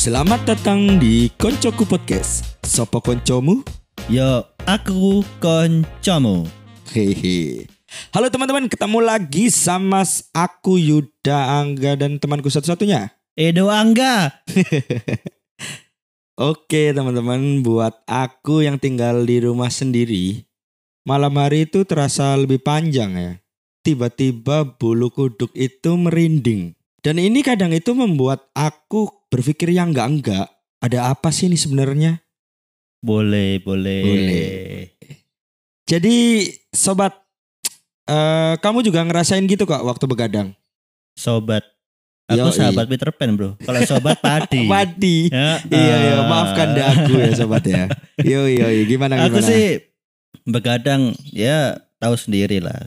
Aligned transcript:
Selamat 0.00 0.40
datang 0.48 0.96
di 0.96 1.28
Koncoku 1.36 1.84
Podcast. 1.84 2.56
Sopo 2.64 3.04
koncomu? 3.04 3.60
Yo, 4.08 4.48
aku 4.64 5.20
koncomu. 5.44 6.48
Hehe. 6.96 7.68
Halo 8.08 8.32
teman-teman, 8.32 8.64
ketemu 8.72 9.04
lagi 9.04 9.52
sama 9.52 10.00
aku 10.32 10.80
Yuda 10.80 11.60
Angga 11.60 12.00
dan 12.00 12.16
temanku 12.16 12.48
satu-satunya. 12.48 13.12
Edo 13.36 13.68
Angga. 13.68 14.40
Oke 16.48 16.96
teman-teman, 16.96 17.60
buat 17.60 18.00
aku 18.08 18.64
yang 18.64 18.80
tinggal 18.80 19.28
di 19.28 19.44
rumah 19.44 19.68
sendiri, 19.68 20.48
malam 21.04 21.36
hari 21.36 21.68
itu 21.68 21.84
terasa 21.84 22.32
lebih 22.40 22.64
panjang 22.64 23.12
ya. 23.20 23.32
Tiba-tiba 23.84 24.64
bulu 24.64 25.12
kuduk 25.12 25.52
itu 25.52 25.92
merinding. 25.92 26.79
Dan 27.00 27.16
ini 27.16 27.40
kadang 27.40 27.72
itu 27.72 27.96
membuat 27.96 28.52
aku 28.52 29.08
berpikir 29.32 29.72
yang 29.72 29.96
enggak-enggak. 29.96 30.52
Ada 30.84 31.12
apa 31.12 31.32
sih 31.32 31.48
ini 31.48 31.56
sebenarnya? 31.56 32.20
Boleh, 33.00 33.56
boleh. 33.64 34.04
Boleh. 34.04 34.80
Jadi 35.88 36.44
sobat, 36.76 37.16
eh, 38.04 38.54
kamu 38.60 38.84
juga 38.84 39.00
ngerasain 39.00 39.44
gitu 39.48 39.64
kok 39.64 39.80
waktu 39.80 40.04
begadang? 40.04 40.52
Sobat. 41.16 41.64
Aku 42.30 42.46
Yoi. 42.46 42.54
sahabat 42.54 42.86
Peter 42.86 43.10
Pan, 43.10 43.34
Bro. 43.34 43.58
Kalau 43.58 43.80
sobat 43.82 44.20
padi. 44.22 44.68
Padi. 44.70 45.18
Ya, 45.34 45.58
Iya, 45.66 45.96
iya, 45.98 46.14
eh, 46.14 46.26
maafkan 46.30 46.68
aku 46.78 47.18
ya 47.18 47.30
sobat 47.34 47.64
ya. 47.66 47.90
Yo, 48.22 48.46
yo, 48.46 48.70
yo. 48.70 48.82
gimana 48.86 49.18
gimana? 49.18 49.34
Aku 49.34 49.42
sih 49.42 49.82
begadang 50.46 51.16
ya 51.34 51.80
tahu 51.98 52.14
sendiri 52.14 52.62
lah. 52.62 52.86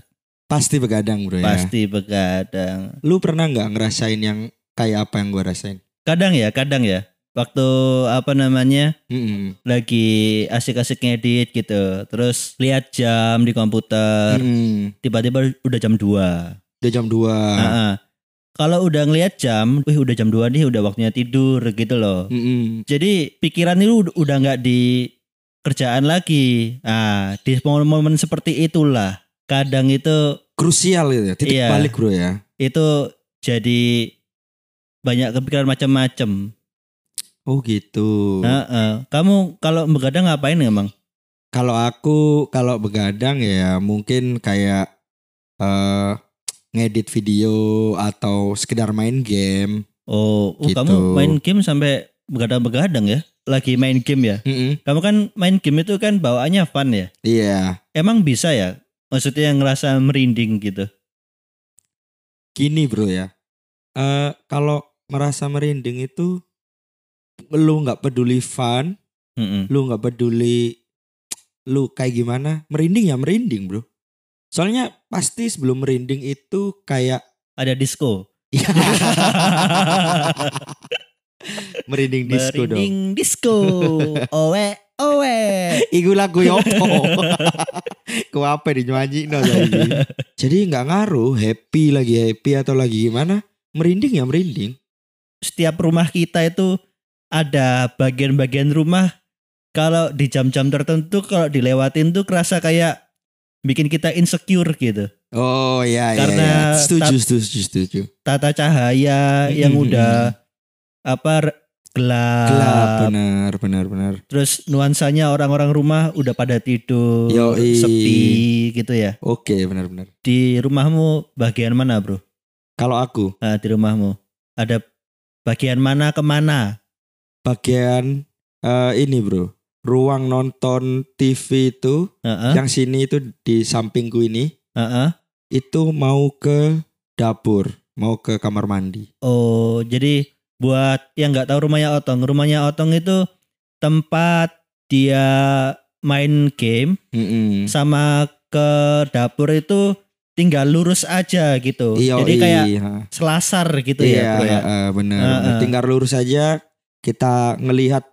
Pasti 0.53 0.75
begadang 0.77 1.20
bro 1.25 1.41
ya. 1.41 1.45
Pasti 1.45 1.89
begadang. 1.89 2.98
Lu 3.02 3.17
pernah 3.17 3.49
nggak 3.49 3.73
ngerasain 3.73 4.21
yang 4.21 4.39
kayak 4.77 5.09
apa 5.09 5.21
yang 5.21 5.34
gue 5.34 5.43
rasain? 5.43 5.77
Kadang 6.04 6.34
ya, 6.35 6.54
kadang 6.54 6.84
ya. 6.84 7.07
Waktu 7.34 7.65
apa 8.13 8.37
namanya 8.37 8.93
Mm-mm. 9.10 9.57
lagi 9.65 10.45
asik-asik 10.54 11.01
ngedit 11.01 11.49
gitu. 11.49 12.05
Terus 12.05 12.54
lihat 12.62 12.93
jam 12.93 13.41
di 13.41 13.57
komputer. 13.57 14.37
Mm-mm. 14.37 14.93
Tiba-tiba 15.01 15.49
udah 15.65 15.79
jam 15.82 15.98
2. 15.98 16.62
Udah 16.62 16.91
jam 16.93 17.10
2 17.10 17.34
Heeh. 17.34 17.91
Kalau 18.54 18.85
udah 18.85 19.10
ngelihat 19.10 19.41
jam, 19.41 19.82
wih 19.82 19.98
udah 19.98 20.13
jam 20.13 20.29
2 20.29 20.45
nih, 20.54 20.70
udah 20.70 20.85
waktunya 20.85 21.10
tidur 21.10 21.57
gitu 21.73 21.98
loh. 21.98 22.29
Jadi 22.85 23.41
pikiran 23.41 23.82
itu 23.82 24.05
ud- 24.05 24.13
udah 24.13 24.35
nggak 24.38 24.62
di 24.62 25.10
kerjaan 25.65 26.05
lagi. 26.05 26.77
Nah, 26.85 27.34
di 27.41 27.57
momen-momen 27.57 28.13
seperti 28.13 28.62
itulah 28.62 29.23
kadang 29.46 29.90
itu 29.90 30.40
Krusial 30.54 31.10
gitu 31.10 31.26
ya. 31.26 31.36
Titik 31.36 31.55
Iya. 31.58 31.68
balik 31.70 31.94
bro 31.98 32.13
ya. 32.13 32.38
itu 32.55 33.10
jadi 33.41 34.13
banyak 35.02 35.34
kepikiran 35.35 35.68
macam-macam. 35.68 36.54
Oh 37.44 37.60
gitu. 37.60 38.40
Heeh. 38.40 39.04
Kamu 39.10 39.60
kalau 39.60 39.84
begadang 39.90 40.30
ngapain 40.30 40.55
emang? 40.55 40.88
Kalau 41.52 41.76
aku 41.76 42.48
kalau 42.50 42.80
begadang 42.80 43.44
ya 43.44 43.77
mungkin 43.77 44.40
kayak 44.40 44.90
eh 45.60 46.12
ngedit 46.74 47.10
video 47.10 47.54
atau 48.00 48.55
sekedar 48.55 48.90
main 48.90 49.22
game. 49.22 49.85
Oh, 50.05 50.55
oh, 50.57 50.66
Gitu. 50.66 50.76
kamu 50.78 50.94
main 51.13 51.34
game 51.38 51.60
sampai 51.62 52.07
begadang-begadang 52.26 53.05
ya? 53.05 53.20
Lagi 53.44 53.76
main 53.76 54.00
game 54.00 54.24
ya? 54.26 54.38
Mm-mm. 54.41 54.80
Kamu 54.82 55.00
kan 55.04 55.16
main 55.35 55.60
game 55.60 55.84
itu 55.84 56.00
kan 56.00 56.18
bawaannya 56.18 56.63
fun 56.66 56.96
ya? 56.96 57.07
Iya. 57.22 57.84
Emang 57.91 58.24
bisa 58.24 58.55
ya? 58.55 58.80
Maksudnya 59.14 59.54
ngerasa 59.54 59.94
merinding 60.02 60.58
gitu? 60.58 60.90
Gini 62.58 62.90
bro 62.90 63.06
ya. 63.06 63.30
eh 63.94 64.34
kalau 64.50 64.81
merasa 65.06 65.46
merinding 65.46 66.02
itu 66.02 66.42
lu 67.53 67.86
nggak 67.86 68.02
peduli 68.02 68.41
fun, 68.41 68.97
Mm-mm. 69.38 69.69
lu 69.69 69.85
nggak 69.85 70.02
peduli 70.02 70.81
lu 71.69 71.94
kayak 71.94 72.18
gimana, 72.18 72.66
merinding 72.73 73.13
ya 73.13 73.16
merinding 73.22 73.69
bro. 73.69 73.85
Soalnya 74.50 74.90
pasti 75.13 75.46
sebelum 75.46 75.85
merinding 75.85 76.25
itu 76.25 76.81
kayak 76.85 77.22
Ada 77.53 77.78
disco. 77.78 78.34
merinding 81.90 82.25
disco 82.25 82.66
dong. 82.66 82.78
Merinding 82.81 82.97
disco. 83.13 83.57
Owe, 84.34 84.68
owe. 84.99 85.39
Iku 85.97 86.11
lagu 86.13 86.41
yopo. 86.41 86.85
Ku 88.33 88.43
apa 88.45 88.69
di 88.73 88.83
nyanyi 88.85 89.25
no 89.29 89.41
saiki. 89.41 89.89
Jadi 90.37 90.57
nggak 90.69 90.85
ngaruh 90.89 91.33
happy 91.37 91.93
lagi 91.93 92.15
happy 92.19 92.51
atau 92.59 92.73
lagi 92.77 93.09
gimana, 93.09 93.41
merinding 93.73 94.21
ya 94.21 94.25
merinding. 94.25 94.73
Setiap 95.41 95.79
rumah 95.81 96.07
kita 96.07 96.43
itu 96.45 96.77
ada 97.27 97.89
bagian-bagian 97.97 98.69
rumah 98.71 99.21
kalau 99.73 100.13
di 100.13 100.29
jam-jam 100.29 100.69
tertentu 100.69 101.25
kalau 101.25 101.49
dilewatin 101.49 102.13
tuh 102.13 102.23
kerasa 102.23 102.61
kayak 102.61 103.01
bikin 103.65 103.89
kita 103.89 104.13
insecure 104.13 104.69
gitu. 104.77 105.09
Oh 105.33 105.81
iya 105.81 106.13
iya. 106.13 106.19
Karena 106.21 106.45
iya. 106.45 106.77
Setuju, 106.77 107.01
tat- 107.09 107.21
setuju 107.25 107.59
setuju 107.65 108.01
Tata 108.21 108.53
cahaya 108.53 109.49
yang 109.49 109.73
Mm-mm. 109.73 109.85
udah 109.89 110.37
apa 111.01 111.51
gelap, 111.93 112.49
Gelap 112.49 112.89
benar 113.05 113.51
benar 113.61 113.85
benar. 113.85 114.13
terus 114.25 114.65
nuansanya 114.65 115.29
orang-orang 115.29 115.69
rumah 115.69 116.03
udah 116.13 116.33
pada 116.33 116.57
tidur, 116.57 117.29
Yoi. 117.29 117.77
sepi 117.77 118.17
gitu 118.73 118.93
ya. 118.93 119.15
Oke 119.21 119.53
benar 119.63 119.85
benar. 119.85 120.09
Di 120.19 120.57
rumahmu 120.57 121.31
bagian 121.33 121.73
mana, 121.73 122.01
Bro? 122.01 122.17
Kalau 122.73 122.97
aku 122.97 123.37
Nah, 123.37 123.55
di 123.55 123.67
rumahmu 123.69 124.17
ada 124.53 124.81
bagian 125.41 125.77
mana 125.77 126.09
ke 126.09 126.21
mana? 126.21 126.81
bagian 127.41 128.23
eh, 128.59 128.91
ini 128.97 129.19
bro, 129.19 129.51
ruang 129.83 130.31
nonton 130.31 131.03
TV 131.13 131.69
itu 131.69 132.07
Heeh, 132.23 132.55
yang 132.55 132.65
sini 132.65 133.03
itu 133.03 133.19
di 133.43 133.61
sampingku 133.61 134.23
ini 134.23 134.47
heeh. 134.71 135.11
itu 135.51 135.91
mau 135.91 136.31
ke 136.31 136.79
dapur, 137.13 137.67
mau 137.93 138.15
ke 138.15 138.39
kamar 138.39 138.63
mandi. 138.63 139.11
Oh, 139.19 139.83
jadi 139.83 140.23
buat 140.62 141.02
yang 141.18 141.34
nggak 141.34 141.50
tahu 141.50 141.69
rumahnya 141.69 141.96
Otong, 141.97 142.24
rumahnya 142.24 142.66
Otong 142.69 142.94
itu 142.94 143.25
tempat 143.81 144.53
dia 144.88 145.25
main 146.03 146.52
game 146.53 147.00
Mm-mm. 147.16 147.66
sama 147.72 148.28
ke 148.52 148.69
dapur 149.09 149.50
itu 149.50 149.97
tinggal 150.38 150.69
lurus 150.69 151.06
aja 151.06 151.58
gitu. 151.58 151.97
Iya, 151.97 152.22
jadi 152.22 152.34
kayak 152.38 152.66
iya. 152.69 152.90
selasar 153.09 153.68
gitu 153.81 154.02
iya, 154.06 154.38
ya, 154.38 154.46
ya. 154.46 154.59
eh, 154.62 154.90
benar. 154.94 155.19
Heeh. 155.22 155.40
benar. 155.41 155.59
Tinggal 155.62 155.84
lurus 155.86 156.14
saja 156.14 156.62
kita 157.03 157.58
ngelihat 157.59 158.12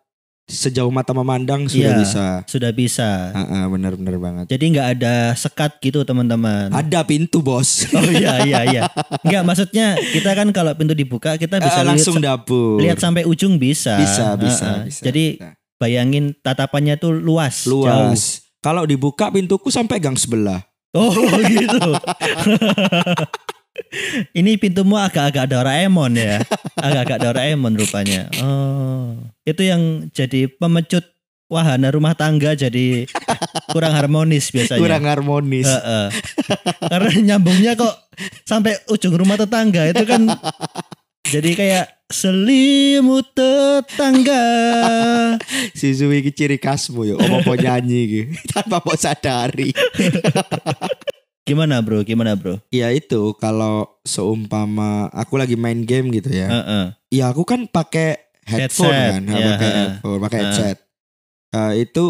sejauh 0.50 0.90
mata 0.90 1.10
memandang 1.10 1.64
sudah 1.64 1.78
Iya. 1.88 1.98
bisa. 1.98 2.26
Sudah 2.44 2.70
bisa. 2.70 3.30
Benar 3.70 3.94
benar 3.94 4.16
banget. 4.16 4.44
Jadi 4.48 4.64
nggak 4.68 4.88
ada 4.92 5.14
sekat 5.32 5.78
gitu 5.78 6.02
teman-teman. 6.02 6.68
Ada 6.68 7.00
pintu 7.02 7.38
bos. 7.38 7.86
Oh 7.90 8.04
iya 8.04 8.42
iya 8.44 8.60
iya. 8.66 8.82
Enggak 9.20 9.42
maksudnya 9.44 9.86
kita 9.96 10.34
kan 10.34 10.50
kalau 10.50 10.74
pintu 10.74 10.92
dibuka 10.92 11.34
kita 11.34 11.56
bisa 11.56 11.80
Eh, 11.80 11.86
langsung 11.86 12.18
lihat, 12.18 12.42
dapur. 12.42 12.76
lihat 12.78 12.98
sampai 12.98 13.22
ujung 13.22 13.56
bisa. 13.56 13.94
bisa 13.96 14.34
bisa, 14.34 14.66
Heeh. 14.76 14.90
bisa. 14.90 15.02
Jadi 15.02 15.24
bisa. 15.36 15.54
bayangin 15.76 16.34
tatapannya 16.36 16.94
tuh 16.96 17.14
luas. 17.14 17.64
jauh. 17.64 17.86
luas. 17.86 18.42
Kalau 18.58 18.84
dibuka 18.84 19.30
pintuku 19.30 19.70
sampai 19.70 19.96
gang 19.96 20.14
sebelah. 20.14 20.60
Oh 20.90 21.14
gitu. 21.46 21.94
Ini 24.32 24.54
pintumu 24.56 24.94
agak-agak 24.94 25.48
Doraemon 25.48 26.12
ya. 26.12 26.42
Agak-agak 26.76 27.18
Doraemon 27.22 27.74
rupanya. 27.74 28.28
Oh. 28.38 29.16
Itu 29.50 29.62
yang 29.66 30.06
jadi 30.14 30.46
pemecut 30.46 31.02
wahana 31.50 31.90
rumah 31.90 32.14
tangga 32.14 32.54
jadi 32.54 33.10
kurang 33.74 33.90
harmonis 33.98 34.54
biasanya. 34.54 34.78
Kurang 34.78 35.04
harmonis. 35.04 35.66
Heeh. 35.66 36.06
Karena 36.86 37.10
nyambungnya 37.34 37.74
kok 37.74 37.94
sampai 38.46 38.78
ujung 38.86 39.18
rumah 39.18 39.34
tetangga 39.34 39.90
itu 39.90 40.06
kan 40.06 40.30
jadi 41.26 41.50
kayak 41.58 41.86
selimut 42.10 43.34
tetangga. 43.34 44.44
Si 45.74 45.94
Zui 45.94 46.22
ciri 46.30 46.58
khasmu 46.58 47.06
ya, 47.06 47.14
omong 47.18 47.42
mau 47.46 47.58
nyanyi 47.58 48.00
gitu. 48.06 48.30
Tanpa 48.54 48.82
mau 48.82 48.94
sadari. 48.98 49.74
Gimana 51.46 51.82
bro? 51.82 52.02
Gimana 52.06 52.38
bro? 52.38 52.62
Ya 52.70 52.94
itu 52.94 53.34
kalau 53.38 53.98
seumpama 54.06 55.10
aku 55.10 55.34
lagi 55.34 55.58
main 55.58 55.82
game 55.82 56.14
gitu 56.14 56.30
ya. 56.30 56.46
Heeh. 56.46 56.84
Ya 57.10 57.30
aku 57.30 57.42
kan 57.42 57.66
pakai 57.66 58.29
headphone 58.50 58.90
Headset, 58.90 59.12
kan, 59.22 59.38
ya, 59.38 59.46
pakai 59.54 59.70
headphone, 59.70 60.18
pakai 60.26 60.38
headset. 60.42 60.76
Eh, 61.50 61.72
itu 61.86 62.06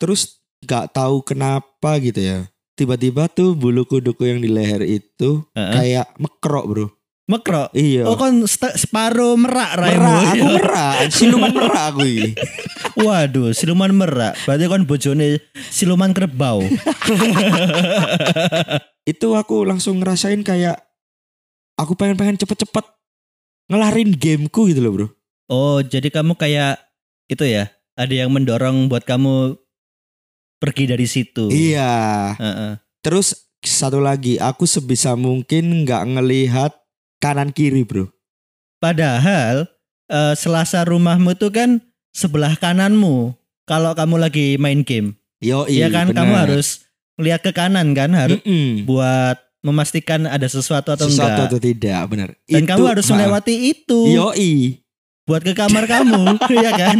terus 0.00 0.40
nggak 0.64 0.92
tahu 0.92 1.24
kenapa 1.24 1.96
gitu 2.00 2.20
ya. 2.20 2.38
Tiba-tiba 2.76 3.28
tuh 3.28 3.52
bulu 3.52 3.84
kuduku 3.84 4.24
yang 4.24 4.40
di 4.40 4.48
leher 4.48 4.80
itu 4.84 5.44
Heeh. 5.52 5.72
kayak 5.76 6.06
mekrok 6.16 6.64
bro. 6.64 6.86
Mekrok. 7.30 7.70
Iya. 7.76 8.10
Oh 8.10 8.18
kan 8.18 8.42
separuh 8.74 9.38
merak 9.38 9.78
raimu. 9.78 10.02
merak, 10.02 10.32
aku 10.34 10.46
merak, 10.58 10.94
siluman 11.14 11.52
merak 11.54 11.82
aku 11.94 12.02
ini. 12.02 12.30
Waduh, 12.98 13.54
siluman 13.54 13.92
merak. 13.94 14.34
Berarti 14.42 14.64
kan 14.66 14.82
bojone 14.82 15.38
siluman 15.70 16.10
kerbau. 16.10 16.58
Itu 19.10 19.38
aku 19.38 19.62
langsung 19.62 20.02
ngerasain 20.02 20.42
kayak 20.42 20.82
aku 21.78 21.94
pengen-pengen 21.94 22.40
cepet-cepet 22.40 22.82
ngelarin 23.70 24.10
gameku 24.18 24.66
gitu 24.66 24.82
loh 24.82 24.92
bro. 24.92 25.08
Oh, 25.50 25.82
jadi 25.82 26.14
kamu 26.14 26.38
kayak 26.38 26.78
itu 27.26 27.42
ya? 27.42 27.74
Ada 27.98 28.24
yang 28.24 28.30
mendorong 28.30 28.86
buat 28.86 29.02
kamu 29.02 29.58
pergi 30.62 30.84
dari 30.86 31.06
situ. 31.10 31.50
Iya. 31.50 31.90
Heeh. 32.38 32.72
Terus 33.02 33.50
satu 33.60 33.98
lagi, 33.98 34.38
aku 34.38 34.64
sebisa 34.64 35.18
mungkin 35.18 35.82
nggak 35.82 36.16
ngelihat 36.16 36.72
kanan 37.18 37.50
kiri, 37.50 37.82
bro. 37.82 38.06
Padahal 38.78 39.66
eh, 40.06 40.34
selasa 40.38 40.86
rumahmu 40.86 41.34
tuh 41.34 41.50
kan 41.50 41.82
sebelah 42.14 42.54
kananmu. 42.54 43.34
Kalau 43.68 43.94
kamu 43.94 44.16
lagi 44.18 44.58
main 44.58 44.82
game, 44.82 45.14
Yo, 45.38 45.62
ya 45.70 45.86
kan 45.94 46.10
kamu 46.10 46.34
harus 46.34 46.84
lihat 47.20 47.40
ke 47.40 47.54
kanan 47.54 47.94
kan, 47.94 48.10
harus 48.10 48.42
buat 48.82 49.38
memastikan 49.62 50.26
ada 50.26 50.48
sesuatu 50.48 50.90
atau 50.90 51.06
sesuatu 51.06 51.46
enggak. 51.46 51.48
atau 51.52 51.60
tidak, 51.60 52.00
benar. 52.10 52.28
Dan 52.48 52.64
kamu 52.66 52.84
harus 52.96 53.06
ha, 53.06 53.12
melewati 53.14 53.54
itu 53.70 54.00
Yoi, 54.10 54.79
buat 55.30 55.42
ke 55.42 55.54
kamar 55.54 55.86
kamu, 55.86 56.34
ya 56.66 56.72
kan? 56.74 56.98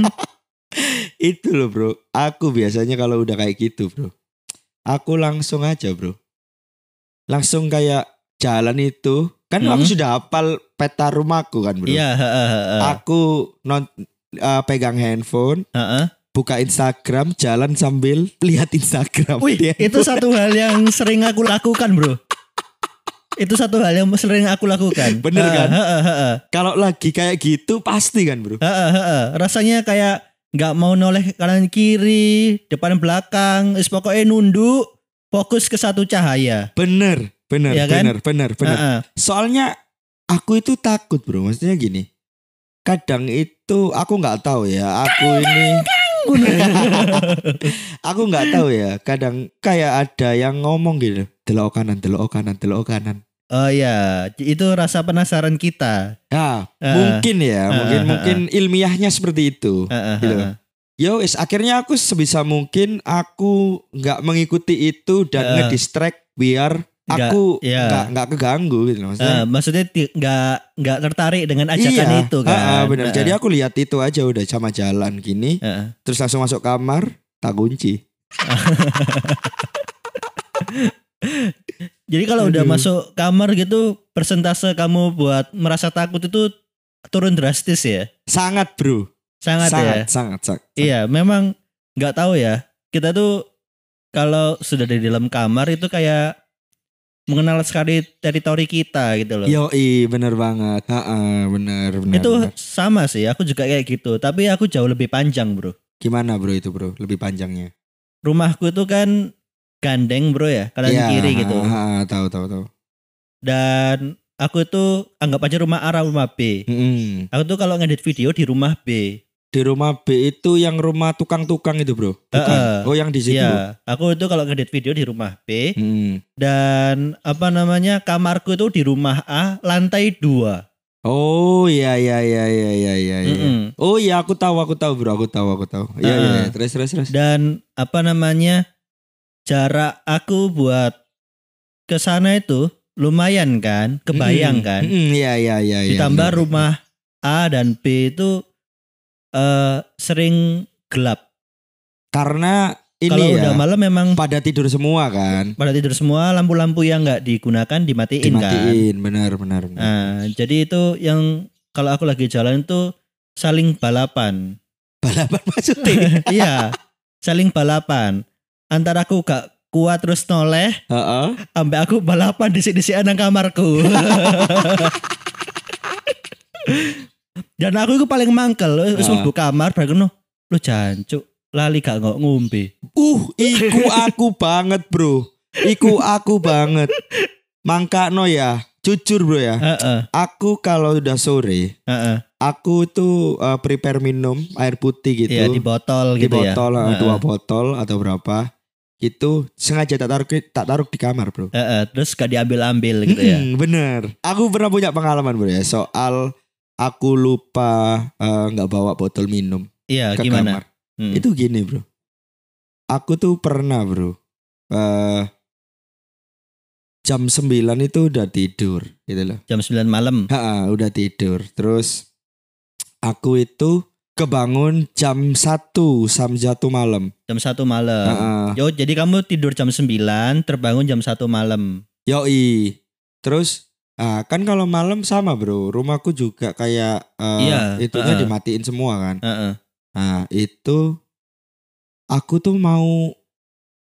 itu 1.18 1.50
loh 1.50 1.66
bro. 1.66 1.90
Aku 2.10 2.54
biasanya 2.54 2.94
kalau 2.94 3.20
udah 3.20 3.34
kayak 3.34 3.58
gitu 3.58 3.90
bro, 3.90 4.14
aku 4.86 5.18
langsung 5.18 5.66
aja 5.66 5.90
bro. 5.90 6.14
Langsung 7.26 7.66
kayak 7.66 8.06
jalan 8.38 8.78
itu, 8.80 9.30
kan 9.46 9.62
aku 9.62 9.82
Hmm. 9.82 9.90
sudah 9.90 10.08
hafal 10.14 10.46
peta 10.74 11.10
rumahku 11.10 11.60
kan 11.60 11.74
bro. 11.74 11.90
Iya. 11.90 12.14
Aku 12.94 13.52
non 13.62 13.90
eh, 14.30 14.62
pegang 14.62 14.94
handphone, 14.94 15.66
Heeh. 15.70 16.06
buka 16.30 16.58
Instagram, 16.58 17.34
jalan 17.34 17.74
sambil 17.74 18.30
lihat 18.46 18.70
Instagram. 18.70 19.42
Wih, 19.42 19.74
itu 19.74 19.98
satu 20.00 20.30
hal 20.30 20.54
yang 20.54 20.86
sering 20.88 21.26
aku 21.26 21.42
lakukan, 21.42 21.90
Bro. 21.90 22.14
Itu 23.38 23.54
satu 23.54 23.78
hal 23.78 23.94
yang 23.94 24.10
sering 24.18 24.48
aku 24.50 24.66
lakukan. 24.66 25.22
Bener 25.22 25.46
kan? 25.46 25.68
Heeh, 25.70 25.86
heeh, 25.86 26.02
heeh. 26.02 26.34
Kalau 26.50 26.74
lagi 26.74 27.14
kayak 27.14 27.38
gitu 27.38 27.78
pasti 27.78 28.26
kan 28.26 28.42
bro. 28.42 28.58
Heeh, 28.58 28.90
heeh. 28.90 29.24
Rasanya 29.38 29.86
kayak 29.86 30.26
nggak 30.50 30.74
mau 30.74 30.98
noleh 30.98 31.30
kanan 31.38 31.70
kiri, 31.70 32.58
depan 32.66 32.98
belakang, 32.98 33.78
is 33.78 33.86
pokoknya 33.86 34.26
nunduk, 34.26 34.86
fokus 35.30 35.70
ke 35.70 35.78
satu 35.78 36.02
cahaya. 36.02 36.74
Bener, 36.74 37.30
bener, 37.46 37.72
Iya 37.78 37.86
kan? 37.86 38.02
bener, 38.02 38.16
bener, 38.18 38.50
bener. 38.58 38.78
Soalnya 39.14 39.78
aku 40.26 40.58
itu 40.58 40.74
takut 40.74 41.22
bro, 41.22 41.46
maksudnya 41.46 41.78
gini. 41.78 42.10
Kadang 42.82 43.30
itu 43.30 43.94
aku 43.94 44.18
nggak 44.18 44.42
tahu 44.42 44.66
ya, 44.66 45.06
aku 45.06 45.26
ini, 45.38 45.68
aku 48.08 48.20
nggak 48.28 48.46
tahu 48.52 48.68
ya. 48.70 48.90
Kadang 49.00 49.48
kayak 49.58 49.92
ada 50.08 50.30
yang 50.36 50.62
ngomong 50.62 51.00
gitu, 51.00 51.24
delok 51.44 51.78
kanan, 51.80 51.98
delok 51.98 52.30
kanan, 52.30 52.56
delok 52.56 52.88
kanan. 52.88 53.22
Oh 53.50 53.66
ya, 53.66 54.30
itu 54.38 54.62
rasa 54.78 55.02
penasaran 55.02 55.58
kita. 55.58 56.22
Ya, 56.30 56.70
Eh, 56.78 56.94
mungkin 56.94 57.36
ya, 57.42 57.66
eh, 57.66 57.74
mungkin 57.74 58.00
eh, 58.00 58.06
mungkin 58.06 58.38
ilmiahnya 58.46 59.10
seperti 59.10 59.58
itu. 59.58 59.90
Heeh, 59.90 60.16
Gitu. 60.22 60.36
heeh. 60.38 60.52
Yo, 61.00 61.18
akhirnya 61.34 61.80
aku 61.80 61.96
sebisa 61.96 62.44
mungkin 62.44 63.00
aku 63.02 63.82
nggak 63.90 64.20
mengikuti 64.20 64.92
itu 64.92 65.24
dan 65.26 65.42
Eh. 65.42 65.52
ngedistract 65.58 66.28
biar 66.36 66.84
aku 67.16 67.42
iya. 67.64 67.82
nggak 67.88 68.04
nggak 68.14 68.26
keganggu 68.36 68.80
gitu 68.90 69.00
maksudnya. 69.02 69.42
maksudnya 69.48 69.84
ti- 69.88 70.12
nggak 70.12 70.54
nggak 70.78 70.98
tertarik 71.08 71.44
dengan 71.48 71.66
ajakan 71.74 72.08
iya, 72.12 72.22
itu 72.22 72.38
kan. 72.46 72.58
ah, 72.58 72.82
bener. 72.86 73.04
Heeh, 73.08 73.16
Jadi 73.16 73.30
aku 73.34 73.46
lihat 73.50 73.74
itu 73.74 73.96
aja 73.98 74.22
udah 74.22 74.44
sama 74.46 74.70
jalan 74.70 75.18
gini, 75.18 75.58
heeh. 75.58 75.90
terus 76.06 76.20
langsung 76.22 76.44
masuk 76.44 76.62
kamar, 76.62 77.10
tak 77.42 77.56
kunci. 77.56 78.06
Jadi 82.10 82.24
kalau 82.26 82.50
udah 82.50 82.66
masuk 82.66 83.14
kamar 83.14 83.54
gitu, 83.54 83.94
persentase 84.10 84.74
kamu 84.74 85.14
buat 85.14 85.46
merasa 85.54 85.92
takut 85.92 86.18
itu 86.18 86.50
turun 87.12 87.38
drastis 87.38 87.86
ya. 87.86 88.10
Sangat 88.26 88.74
bro, 88.74 89.06
Sangat, 89.40 89.72
ya. 89.72 89.72
sangat, 89.72 90.06
sangat, 90.10 90.40
sangat. 90.44 90.62
Iya, 90.76 91.08
memang 91.08 91.56
nggak 91.96 92.16
tahu 92.16 92.36
ya. 92.36 92.66
Kita 92.92 93.14
tuh 93.14 93.46
kalau 94.10 94.58
sudah 94.60 94.84
di 94.84 94.98
dalam 94.98 95.30
kamar 95.30 95.70
itu 95.70 95.86
kayak 95.86 96.34
mengenal 97.30 97.62
sekali 97.62 98.02
teritori 98.18 98.66
kita 98.66 99.14
gitu 99.22 99.40
loh. 99.40 99.46
Yo, 99.46 99.70
bener 100.10 100.34
banget. 100.34 100.82
Heeh, 100.90 101.46
bener, 101.46 101.90
bener. 102.02 102.18
itu 102.18 102.30
bener. 102.34 102.52
sama 102.58 103.06
sih, 103.06 103.30
aku 103.30 103.46
juga 103.46 103.64
kayak 103.70 103.86
gitu. 103.86 104.18
Tapi 104.18 104.50
aku 104.50 104.66
jauh 104.66 104.90
lebih 104.90 105.06
panjang 105.06 105.54
bro. 105.54 105.70
Gimana 106.02 106.34
bro 106.34 106.50
itu 106.50 106.74
bro? 106.74 106.98
Lebih 106.98 107.16
panjangnya. 107.22 107.70
Rumahku 108.26 108.74
itu 108.74 108.82
kan 108.84 109.30
gandeng 109.78 110.34
bro 110.34 110.50
ya, 110.50 110.68
kanan 110.74 110.90
Iya, 110.90 111.06
kiri 111.08 111.30
gitu. 111.46 111.56
ah, 111.62 111.70
ah, 111.70 112.00
tahu, 112.04 112.26
tahu, 112.26 112.44
tahu. 112.50 112.64
Dan 113.40 114.18
aku 114.36 114.68
itu 114.68 115.08
anggap 115.22 115.40
aja 115.46 115.56
rumah 115.62 115.80
A 115.80 116.02
rumah 116.02 116.28
B. 116.28 116.68
Mm-mm. 116.68 117.30
Aku 117.32 117.42
tuh 117.48 117.56
kalau 117.56 117.78
ngedit 117.80 118.04
video 118.04 118.34
di 118.34 118.44
rumah 118.44 118.76
B. 118.84 119.20
Di 119.50 119.66
rumah 119.66 119.98
B 120.06 120.30
itu 120.30 120.54
yang 120.54 120.78
rumah 120.78 121.10
tukang-tukang 121.10 121.74
itu 121.76 121.90
bro? 121.90 122.14
Bukan? 122.30 122.38
Heeh. 122.38 122.86
Oh 122.86 122.94
yang 122.94 123.10
di 123.10 123.18
situ. 123.18 123.42
Iya, 123.42 123.82
aku 123.82 124.14
itu 124.14 124.30
kalau 124.30 124.46
ngedit 124.46 124.70
video 124.70 124.94
di 124.94 125.02
rumah 125.02 125.42
B 125.42 125.74
Mm. 125.74 126.22
dan 126.38 127.18
apa 127.20 127.50
namanya 127.50 127.98
kamarku 127.98 128.54
itu 128.54 128.70
di 128.70 128.86
rumah 128.86 129.26
A 129.26 129.58
lantai 129.60 130.14
2. 130.14 130.70
Oh 131.02 131.66
iya 131.66 131.98
iya 131.98 132.22
iya 132.22 132.44
iya 132.46 132.70
iya 132.70 132.94
iya. 132.94 133.18
iya. 133.24 133.34
Mm-mm. 133.34 133.58
Oh 133.74 133.96
iya 133.96 134.22
aku 134.22 134.38
tahu 134.38 134.60
aku 134.60 134.78
tahu 134.78 134.94
bro 134.94 135.16
aku 135.16 135.26
tahu 135.26 135.48
aku 135.50 135.66
tahu. 135.66 135.86
Iya 135.98 136.06
iya 136.06 136.14
Heeh. 136.14 136.34
iya. 136.38 136.52
terus 136.54 136.70
terus 136.70 136.90
terus. 136.94 137.08
Dan 137.10 137.58
apa 137.74 138.06
namanya 138.06 138.70
jarak 139.42 139.98
aku 140.04 140.46
buat 140.46 140.94
ke 141.90 141.98
sana 141.98 142.38
itu 142.38 142.70
lumayan 142.94 143.58
kan, 143.58 143.98
kebayang 144.06 144.62
Mm-mm. 144.62 144.68
kan. 144.68 144.82
Mm-mm, 144.86 145.10
Iya 145.10 145.32
iya 145.34 145.56
iya. 145.58 145.78
iya, 145.82 145.90
Ditambah 145.96 146.28
benar. 146.30 146.38
rumah 146.38 146.70
A 147.18 147.48
dan 147.48 147.74
B 147.74 148.14
itu 148.14 148.44
eh 149.30 149.78
sering 149.96 150.66
gelap. 150.90 151.30
karena 152.10 152.74
ini 153.00 153.16
Kalau 153.16 153.26
ya 153.32 153.36
udah 153.40 153.52
malam 153.56 153.78
memang 153.80 154.06
pada 154.12 154.42
tidur 154.44 154.68
semua 154.68 155.08
kan. 155.08 155.56
pada 155.56 155.72
tidur 155.72 155.96
semua 155.96 156.36
lampu-lampu 156.36 156.84
yang 156.84 157.00
nggak 157.00 157.24
digunakan 157.24 157.80
dimatiin, 157.80 158.20
kan. 158.36 158.50
Dimatiin 158.50 158.96
benar 159.00 159.30
benar. 159.40 159.62
benar. 159.64 159.80
Nah, 159.80 160.28
jadi 160.28 160.68
itu 160.68 161.00
yang 161.00 161.48
kalau 161.72 161.96
aku 161.96 162.04
lagi 162.04 162.28
jalan 162.28 162.60
itu 162.60 162.92
saling 163.38 163.72
balapan. 163.78 164.60
Balapan 165.00 165.40
maksudnya. 165.48 166.20
iya, 166.36 166.74
saling 167.24 167.48
balapan. 167.48 168.20
Antara 168.68 169.08
aku 169.08 169.24
gak 169.24 169.48
kuat 169.72 170.02
terus 170.04 170.26
noleh, 170.28 170.74
Heeh. 170.90 171.26
sampai 171.56 171.78
aku 171.80 172.02
balapan 172.04 172.52
di 172.52 172.60
sini 172.60 172.82
nang 173.00 173.16
kamarku. 173.16 173.80
Dan 177.54 177.74
aku 177.74 177.96
itu 177.96 178.06
paling 178.06 178.30
mangkel, 178.30 178.72
wis 178.94 179.04
Ah. 179.04 179.14
mlebu 179.14 179.30
kamar 179.30 179.70
bareng 179.70 179.96
no, 179.96 180.08
lu 180.48 180.56
jancuk, 180.56 181.22
lali 181.50 181.78
gak 181.78 181.98
ngok 181.98 182.16
ngombe. 182.16 182.74
Uh, 182.92 183.20
iku 183.34 183.82
aku 183.90 184.26
banget 184.32 184.82
bro. 184.86 185.24
Iku 185.52 185.98
aku 185.98 186.38
banget. 186.38 186.86
Mangkano 187.60 188.24
ya, 188.24 188.64
jujur 188.80 189.20
bro 189.20 189.36
ya. 189.36 189.56
Heeh, 189.56 190.08
Aku 190.10 190.56
kalau 190.58 190.96
udah 190.96 191.16
sore, 191.16 191.76
heeh. 191.76 192.16
aku 192.40 192.88
tuh 192.88 193.36
uh, 193.36 193.60
prepare 193.60 194.00
minum 194.00 194.40
air 194.56 194.74
putih 194.74 195.28
gitu. 195.28 195.36
Iya 195.36 195.46
di 195.46 195.60
botol 195.60 196.16
di 196.16 196.24
gitu 196.24 196.40
ya. 196.40 196.56
botol 196.56 196.72
uh, 196.72 196.82
Heeh. 196.88 196.98
dua 196.98 197.16
botol 197.16 197.66
atau 197.76 198.00
berapa 198.00 198.48
itu 198.96 199.48
sengaja 199.56 199.96
tak 199.96 200.08
taruh 200.08 200.26
tak 200.28 200.66
taruh 200.66 200.84
di 200.84 200.96
kamar 200.96 201.28
bro 201.28 201.48
Heeh, 201.50 201.88
terus 201.88 202.12
gak 202.12 202.28
diambil-ambil 202.28 203.08
gitu 203.08 203.20
ya. 203.22 203.40
Mm-mm, 203.40 203.56
bener 203.56 204.00
aku 204.20 204.48
pernah 204.48 204.68
punya 204.68 204.92
pengalaman 204.92 205.32
bro 205.32 205.48
ya 205.48 205.64
soal 205.64 206.36
aku 206.80 207.12
lupa 207.12 207.70
eh, 208.16 208.46
nggak 208.50 208.66
bawa 208.66 208.96
botol 208.96 209.28
minum 209.28 209.68
Iya, 209.84 210.16
ke 210.16 210.24
gimana? 210.24 210.64
kamar 210.64 210.64
Hmm. 210.96 211.16
itu 211.16 211.32
gini 211.32 211.64
bro 211.64 211.80
aku 212.86 213.16
tuh 213.16 213.36
pernah 213.36 213.84
bro 213.84 214.12
eh 214.68 215.24
jam 217.00 217.24
9 217.24 217.48
itu 217.80 218.00
udah 218.06 218.28
tidur 218.28 218.84
gitu 219.02 219.22
loh 219.24 219.38
Jam 219.48 219.58
9 219.58 219.88
malam. 219.88 220.28
Ha, 220.28 220.68
udah 220.68 220.92
tidur 220.92 221.40
terus 221.56 222.12
aku 223.00 223.40
itu 223.40 223.82
kebangun 224.12 224.84
jam 224.92 225.32
1 225.32 225.72
jam 226.06 226.36
1 226.36 226.44
malam 226.68 227.08
Jam 227.24 227.38
1 227.40 227.56
malam. 227.64 228.06
Ha-ha. 228.12 228.30
Yo, 228.52 228.68
jadi 228.68 228.92
kamu 228.92 229.24
tidur 229.24 229.56
jam 229.56 229.72
9, 229.72 230.44
terbangun 230.44 230.84
jam 230.84 231.00
1 231.00 231.16
malam. 231.24 231.88
Yoi. 232.04 232.76
Terus 233.24 233.69
ah, 234.00 234.24
kan 234.24 234.40
kalau 234.42 234.64
malam 234.64 235.04
sama 235.04 235.36
bro, 235.36 235.68
rumahku 235.68 236.10
juga 236.10 236.50
kayak 236.50 237.04
eh, 237.14 237.38
Iya, 237.44 237.60
itunya 237.78 238.16
heeh. 238.16 238.22
dimatiin 238.24 238.64
semua 238.64 238.96
kan. 238.96 239.16
Heeh. 239.20 239.52
Nah 239.92 240.24
itu 240.30 240.96
aku 242.06 242.40
tuh 242.40 242.56
mau 242.56 243.12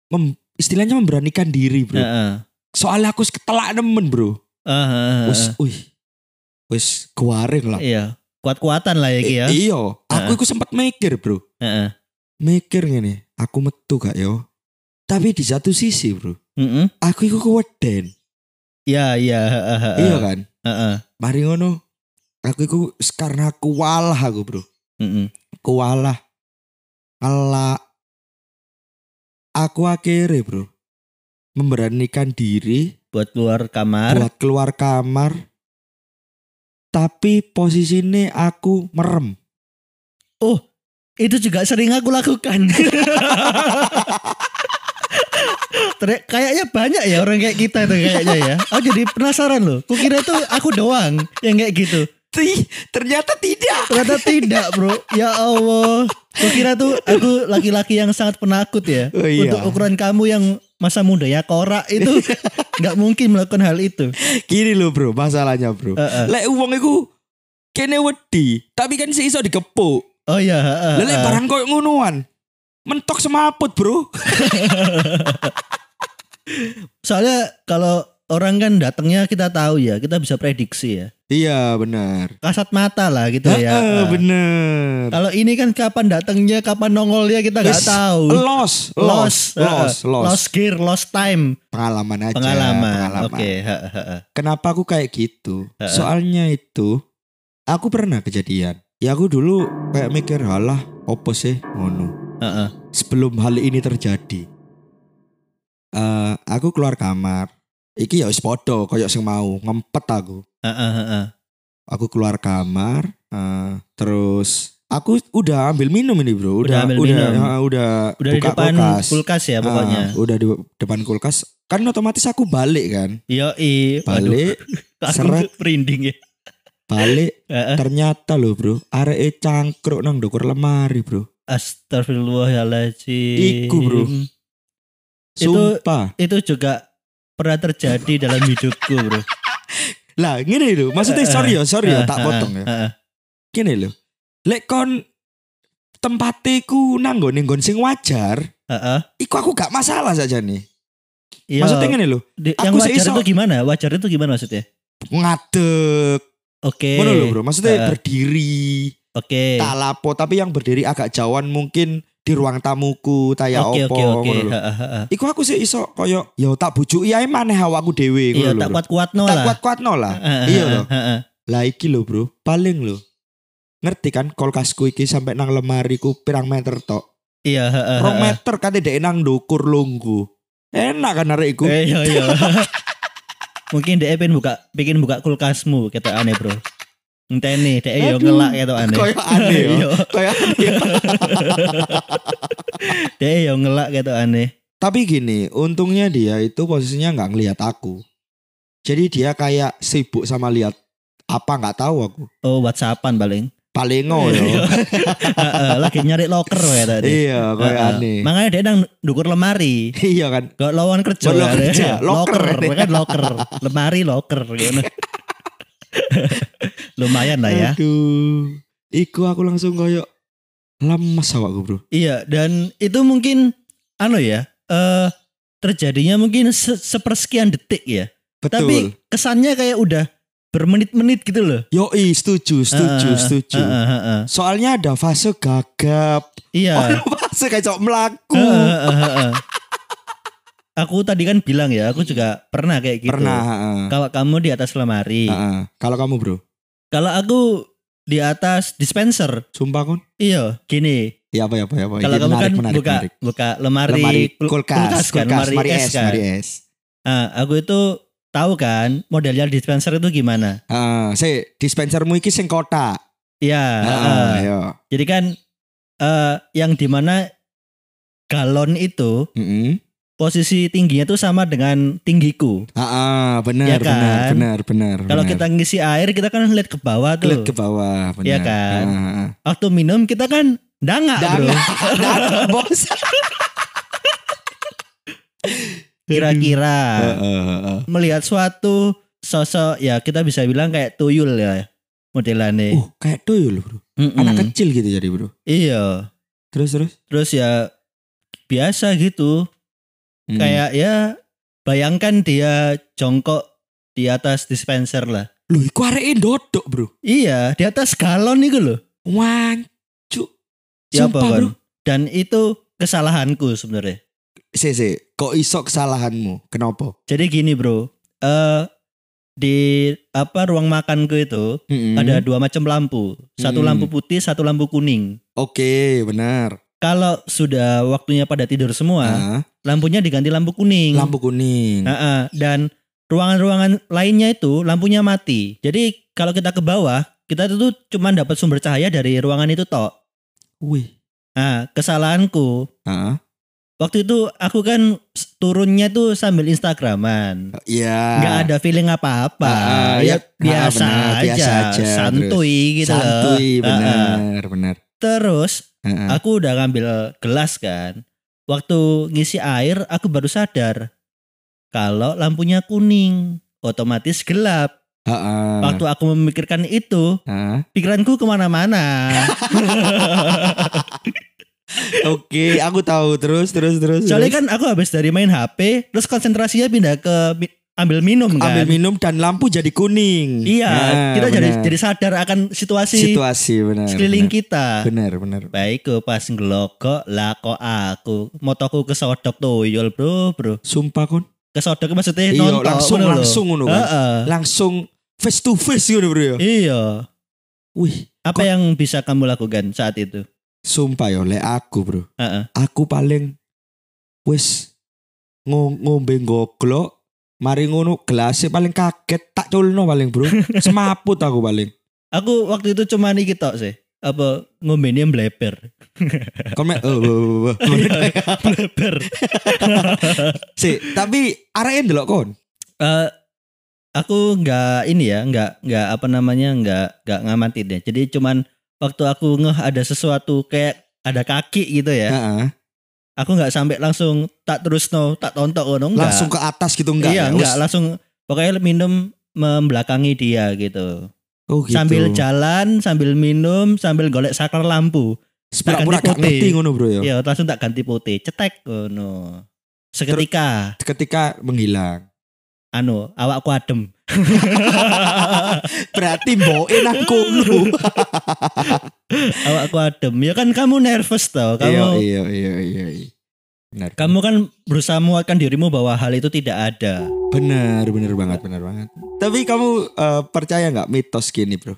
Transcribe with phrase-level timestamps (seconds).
[0.09, 1.97] mem- istilahnya memberanikan diri bro.
[1.97, 2.43] Heeh.
[2.73, 4.37] Soalnya aku ketelak nemen bro.
[4.63, 5.77] Ah, ah, Wis, wih,
[6.67, 7.79] wis kewaring lah.
[7.79, 9.45] Iya, kuat-kuatan lah ya Ki ya.
[9.47, 10.35] I- iya, aku Heeh.
[10.35, 11.37] iku sempat mikir bro.
[11.59, 11.91] Heeh.
[12.39, 14.47] Mikir gini, aku metu gak yo.
[15.03, 16.87] Tapi di satu sisi bro, Heeh.
[16.97, 18.07] aku iku keweden.
[18.83, 19.41] Iya, iya.
[19.99, 20.39] Iya kan?
[20.67, 20.93] Heeh.
[21.19, 21.79] Mari ngono.
[22.43, 22.79] Aku iku
[23.15, 24.63] karena kualah aku, Bro.
[25.63, 26.19] Kualah.
[27.23, 27.79] Ala
[29.55, 30.67] aku akhirnya, Bro.
[31.55, 34.19] Memberanikan diri buat keluar kamar.
[34.19, 35.53] buat keluar kamar.
[36.93, 39.33] Tapi posisinya aku merem.
[40.43, 40.59] Oh,
[41.15, 42.67] itu juga sering aku lakukan.
[45.99, 48.55] Ter- kayaknya banyak ya orang kayak kita tuh kayaknya ya.
[48.71, 49.79] Oh jadi penasaran loh.
[49.87, 52.01] Kukira tuh aku doang yang kayak gitu.
[52.33, 53.93] Tih, ternyata tidak.
[53.93, 54.89] Ternyata tidak bro.
[55.13, 56.09] Ya Allah.
[56.33, 59.13] Kukira tuh aku laki-laki yang sangat penakut ya.
[59.13, 59.53] Oh, iya.
[59.53, 60.43] Untuk ukuran kamu yang
[60.81, 62.09] masa muda ya korak itu
[62.81, 64.09] nggak mungkin melakukan hal itu.
[64.49, 65.93] Gini loh bro, masalahnya bro.
[65.93, 66.25] Heeh.
[66.25, 67.05] Lek uang iku
[67.69, 70.01] kene wedi, tapi kan si iso digepuk.
[70.25, 70.57] Oh iya.
[70.57, 71.23] heeh, Lek heeh.
[71.23, 72.25] barang koyo ngonoan.
[72.83, 74.11] Mentok semaput, Bro.
[77.07, 81.07] Soalnya kalau orang kan datangnya kita tahu ya, kita bisa prediksi ya.
[81.31, 82.35] Iya, benar.
[82.43, 83.55] Kasat mata lah gitu ya.
[83.55, 84.05] Heeh, Heeh.
[84.11, 85.03] bener.
[85.09, 88.35] Kalau ini kan kapan datangnya, kapan nongolnya kita nggak tahu.
[88.35, 90.25] Loss, loss, loss, loss.
[90.27, 92.35] lost gear, lost time, Pengalaman aja.
[92.35, 92.93] pengalaman.
[92.93, 93.31] pengalaman.
[93.31, 94.19] Oke, heeh, heeh.
[94.35, 95.71] Kenapa aku kayak gitu?
[95.79, 96.99] Soalnya itu
[97.63, 98.83] aku pernah kejadian.
[98.99, 102.22] Ya aku dulu kayak mikir halah opo sih ngono.
[102.43, 102.67] Heeh.
[102.91, 104.43] Sebelum hal ini terjadi.
[105.91, 107.47] eh aku keluar kamar.
[107.93, 110.41] Iki ya wis podo koyo sing mau ngempet aku.
[110.59, 111.25] Heeh, heeh.
[111.85, 116.65] Aku keluar kamar eh, terus aku udah ambil minum ini, Bro.
[116.65, 117.31] Udah ambil udah, minum.
[117.37, 119.05] eh, udah Udah di buka depan kulkas.
[119.07, 120.01] kulkas, ya pokoknya.
[120.03, 120.45] Ah, udah di
[120.75, 121.35] depan kulkas.
[121.63, 123.09] Kan otomatis aku balik kan.
[123.25, 124.57] Yo i, Balik,
[125.15, 125.53] seret.
[125.55, 126.15] merinding ya.
[126.83, 133.67] balik ternyata loh bro areke cangkruk nang ndukur lemari bro Astagfirullahaladzim.
[133.67, 134.03] Iku, bro.
[135.33, 136.87] Itu- sumpah Itu juga
[137.33, 139.19] pernah terjadi dalam hidupku bro.
[140.13, 142.89] lah gini loh maksudnya sorry ya sorry ya tak potong ya heeh,
[143.49, 143.89] gini loh
[144.45, 145.01] lek kon
[145.97, 148.37] tempatiku nang nggon nggon sing wajar
[149.17, 150.61] iku aku gak masalah saja nih
[151.49, 151.65] Iya.
[151.65, 153.65] maksudnya gini loh Di- aku yang wajar seiso- itu gimana?
[153.65, 154.63] Wajar itu gimana maksudnya?
[155.09, 156.21] ngadeg
[156.61, 156.93] Oke.
[156.93, 157.89] ngono loh bro maksudnya Heeh.
[157.89, 159.57] berdiri Oke.
[159.57, 164.03] tak lapo tapi yang berdiri agak jauhan mungkin di ruang tamuku taya Oke opo oke
[164.23, 164.31] oke.
[164.41, 164.49] lho.
[164.49, 165.03] Heeh, heeh.
[165.09, 168.69] Iku aku sih iso koyo yo tak bujuki ae maneh awakku dhewe Iya lho, tak
[168.69, 168.73] bro.
[168.73, 169.43] kuat-kuat no tak lah.
[169.45, 170.15] kuat-kuat no lah.
[170.45, 171.19] Iya heeh.
[171.45, 172.95] Lah iki lho bro, paling lho.
[173.79, 177.03] Ngerti kan kulkasku iki sampai nang lemari ku pirang meter tok.
[177.43, 177.67] Iya.
[177.67, 180.23] heeh, Rong meter kate dek nang ndukur lunggu.
[180.71, 181.67] Enak kan arek iku.
[181.67, 182.23] Eh, Iya iya.
[183.73, 186.55] Mungkin dia pengen buka bikin buka kulkasmu kata aneh bro.
[187.31, 188.97] Enteni, dia yo Aduh, ngelak kata aneh.
[188.99, 189.89] Koyo aneh yo.
[190.11, 190.59] Koyo aneh.
[193.19, 194.47] Dia yo ngelak kata aneh.
[194.77, 198.03] Tapi gini, untungnya dia itu posisinya nggak ngelihat aku.
[198.83, 200.75] Jadi dia kayak sibuk sama lihat
[201.23, 202.21] apa nggak tahu aku.
[202.43, 203.47] Oh WhatsAppan paling.
[203.73, 204.37] Palingo yo.
[204.37, 207.25] Heeh, Lagi nyari locker ya tadi.
[207.25, 207.87] Iya, Heeh.
[207.89, 208.17] aneh.
[208.21, 209.89] Makanya dia nang dukur lemari.
[209.97, 210.53] Iya kan.
[210.53, 211.33] Gak lawan kerja.
[211.33, 212.37] Lawan kerja, locker.
[212.37, 213.23] locker, kan locker,
[213.65, 214.83] lemari locker gitu.
[216.97, 217.71] Lumayan lah ya.
[217.73, 218.53] Aduh.
[218.93, 220.05] Iku aku langsung koyo
[220.83, 221.77] lemes awakku, Bro.
[221.89, 223.55] Iya, dan itu mungkin
[223.97, 225.09] anu ya, eh
[225.63, 228.11] terjadinya mungkin se sepersekian detik ya.
[228.43, 228.67] Betul.
[228.67, 228.75] Tapi
[229.07, 230.05] kesannya kayak udah
[230.53, 231.61] bermenit-menit gitu loh.
[231.73, 233.57] Yoi, setuju, setuju, Heeh, setuju.
[233.57, 234.19] heeh, heeh.
[234.29, 236.29] Soalnya ada fase gagap.
[236.53, 236.77] Iya.
[236.77, 238.37] Ada fase kayak cok melaku.
[238.37, 239.31] Heeh, heeh, heeh.
[240.73, 243.13] Aku tadi kan bilang ya, aku juga pernah kayak gitu.
[243.13, 243.41] Pernah.
[243.41, 243.79] heeh.
[243.89, 245.57] Kalau kamu di atas lemari, Heeh.
[245.81, 246.37] Kalau kamu, Bro?
[246.93, 247.65] Kalau aku
[248.05, 249.49] di atas dispenser.
[249.49, 249.99] Sumpah kon?
[250.21, 251.17] Iya, gini.
[251.33, 251.95] Ya apa ya apa ya apa.
[252.05, 253.11] Kalau kamu kan menarik, buka menarik.
[253.17, 256.03] buka lemari, lemari kul- kulkas, kan, kulkas, lemari, es, kan.
[256.05, 256.47] lemari es.
[257.01, 257.79] Nah, aku itu
[258.29, 260.61] tahu kan modelnya dispenser itu gimana.
[260.69, 263.01] Heeh, si dispensermu iki sing kotak.
[263.41, 263.65] Iya.
[263.81, 264.31] Heeh.
[264.45, 264.59] ya.
[264.93, 265.23] Jadi kan
[265.97, 267.25] eh yang di mana
[268.29, 269.81] galon itu Heeh.
[270.23, 272.63] Posisi tingginya tuh sama dengan tinggiku.
[272.71, 274.31] Heeh, benar, Ya benar, kan?
[274.31, 274.97] benar, benar.
[275.03, 275.31] Kalau benar.
[275.35, 277.27] kita ngisi air kita kan lihat ke bawah tuh.
[277.27, 278.23] Lihat ke bawah, benar.
[278.23, 278.83] Iya kan?
[278.87, 279.27] Heeh.
[279.43, 281.51] Waktu minum kita kan dangak bro.
[281.51, 281.67] Dangak,
[281.99, 282.81] dangak, bos.
[286.07, 286.77] Kira-kira
[287.19, 287.79] Heeh, heeh.
[287.91, 291.67] melihat suatu sosok ya kita bisa bilang kayak tuyul ya
[292.13, 292.75] modelannya.
[292.79, 293.81] Uh, kayak tuyul, Bro.
[293.99, 294.19] Mm-mm.
[294.19, 295.27] Anak kecil gitu jadi, Bro.
[295.43, 296.13] Iya.
[296.53, 296.91] Terus terus.
[297.09, 297.73] Terus ya
[298.45, 299.49] biasa gitu.
[300.29, 300.39] Hmm.
[300.39, 300.93] Kayak ya
[301.63, 303.43] bayangkan dia jongkok
[303.93, 305.27] di atas dispenser lah.
[305.51, 306.87] Loh, iku areke ndodok, Bro.
[307.03, 308.79] Iya, di atas galon itu loh.
[309.03, 310.23] Wancu.
[310.95, 311.49] Ya apa, Bro.
[311.83, 313.99] Dan itu kesalahanku sebenarnya.
[314.55, 316.47] Si, si, kok iso kesalahanmu?
[316.47, 316.95] Kenapa?
[317.09, 317.91] Jadi gini bro,
[318.23, 318.63] eh
[319.33, 321.97] di apa ruang makanku itu Mm-mm.
[321.97, 323.17] ada dua macam lampu.
[323.35, 323.67] Satu Hmm.
[323.73, 325.19] lampu putih, satu lampu kuning.
[325.33, 326.62] Oke, benar.
[326.83, 330.99] Kalau sudah waktunya pada tidur semua, Ah, lampunya diganti lampu kuning.
[330.99, 331.87] lampu kuning.
[331.87, 332.27] Ah.
[332.35, 332.67] dan
[333.07, 335.63] ruangan-ruangan lainnya itu lampunya mati.
[335.63, 339.95] Jadi kalau kita ke bawah, kita itu cuma dapat sumber cahaya dari ruangan itu tok.
[340.59, 340.99] Wih.
[341.33, 343.15] Nah, kesalahanku Ah,
[343.79, 344.99] waktu itu aku kan
[345.39, 347.55] turunnya tuh sambil Instagraman.
[347.63, 348.19] Iya.
[348.19, 349.47] nggak ada feeling apa-apa.
[349.47, 352.91] Ah, ya, ya, biasa, aja, biasa aja, santuy gitu.
[352.91, 354.75] Santuy, benar, benar.
[355.03, 356.15] Terus ah.
[356.15, 358.07] aku udah ngambil gelas kan.
[358.47, 360.95] Waktu ngisi air aku baru sadar
[361.73, 364.71] kalau lampunya kuning, otomatis gelap.
[365.03, 365.59] Ah.
[365.59, 367.65] Waktu aku memikirkan itu, Ah.
[367.75, 369.11] pikiranku ke mana-mana.
[372.13, 374.05] Oke, aku tahu terus terus terus.
[374.05, 374.45] Soalnya terus.
[374.45, 377.15] kan aku habis dari main HP, terus konsentrasinya pindah ke
[377.73, 378.47] ambil minum kan.
[378.47, 380.45] ambil minum dan lampu jadi kuning.
[380.45, 381.63] Iya, Nah, kita jadi benar.
[381.63, 383.87] jadi sadar akan situasi, situasi benar.
[383.87, 384.35] sekeliling benar.
[384.35, 384.65] kita.
[384.85, 385.41] Benar, benar.
[385.47, 391.25] Baik pas ngelokok lah kok aku motoku kesodok tuyul bro bro Sumpah kon.
[391.49, 393.15] kesodok maksudnya Iya, nonton langsung ngono lho.
[393.15, 393.85] langsung ngono kan.
[394.27, 394.73] Langsung
[395.15, 396.35] face to face gitu bro ya.
[396.37, 396.81] iya
[397.73, 400.21] Wih, apa Kok- yang bisa kamu lakukan saat itu
[400.61, 402.01] sumpah ya oleh aku bro.
[402.15, 402.45] Heeh.
[402.53, 403.33] Aku paling
[404.23, 404.77] wis
[405.43, 407.02] ngo- ngombe goglok
[407.43, 410.23] Mari ngono gelasnya paling kaget tak culno paling bro.
[410.63, 411.67] Semaput aku paling.
[412.15, 415.55] Aku waktu itu cuma iki tok sih apa ngombene bleber
[416.59, 416.99] komen oh, oh,
[417.47, 417.55] oh, oh.
[418.43, 418.99] bleber
[420.59, 422.27] sih tapi arahnya delok kon?
[422.83, 423.07] Eh,
[423.95, 427.79] aku nggak ini ya nggak nggak apa namanya nggak nggak ngamatin ya.
[427.79, 428.43] Jadi cuman
[428.81, 432.09] waktu aku ngeh ada sesuatu kayak ada kaki gitu ya.
[432.11, 432.45] Heeh.
[433.13, 436.91] Aku nggak sampai langsung tak terus no tak tontok ngono enggak langsung ke atas gitu
[436.93, 437.33] enggak iya ya?
[437.33, 441.09] enggak langsung pokoknya minum membelakangi dia gitu.
[441.49, 441.73] oh, gitu.
[441.73, 445.17] sambil jalan sambil minum sambil golek saklar lampu.
[445.53, 446.25] Pura-pura ganti gak putih.
[446.25, 447.01] ngerti ngono bro ya?
[447.05, 449.45] Ya langsung tak ganti putih cetek ngono.
[449.93, 450.73] Seketika.
[450.81, 452.09] Ketika menghilang.
[452.73, 453.93] Anu awakku adem.
[455.95, 457.69] Berarti mboke nang kono.
[459.49, 460.13] Awakku adem.
[460.25, 463.12] Ya kan kamu nervous tau kamu iya iya iya iya
[463.73, 464.35] benar kamu kan
[464.69, 469.89] berusaha menguatkan dirimu bahwa hal itu tidak ada benar benar banget benar banget tapi kamu
[469.97, 471.73] eh, percaya nggak mitos gini bro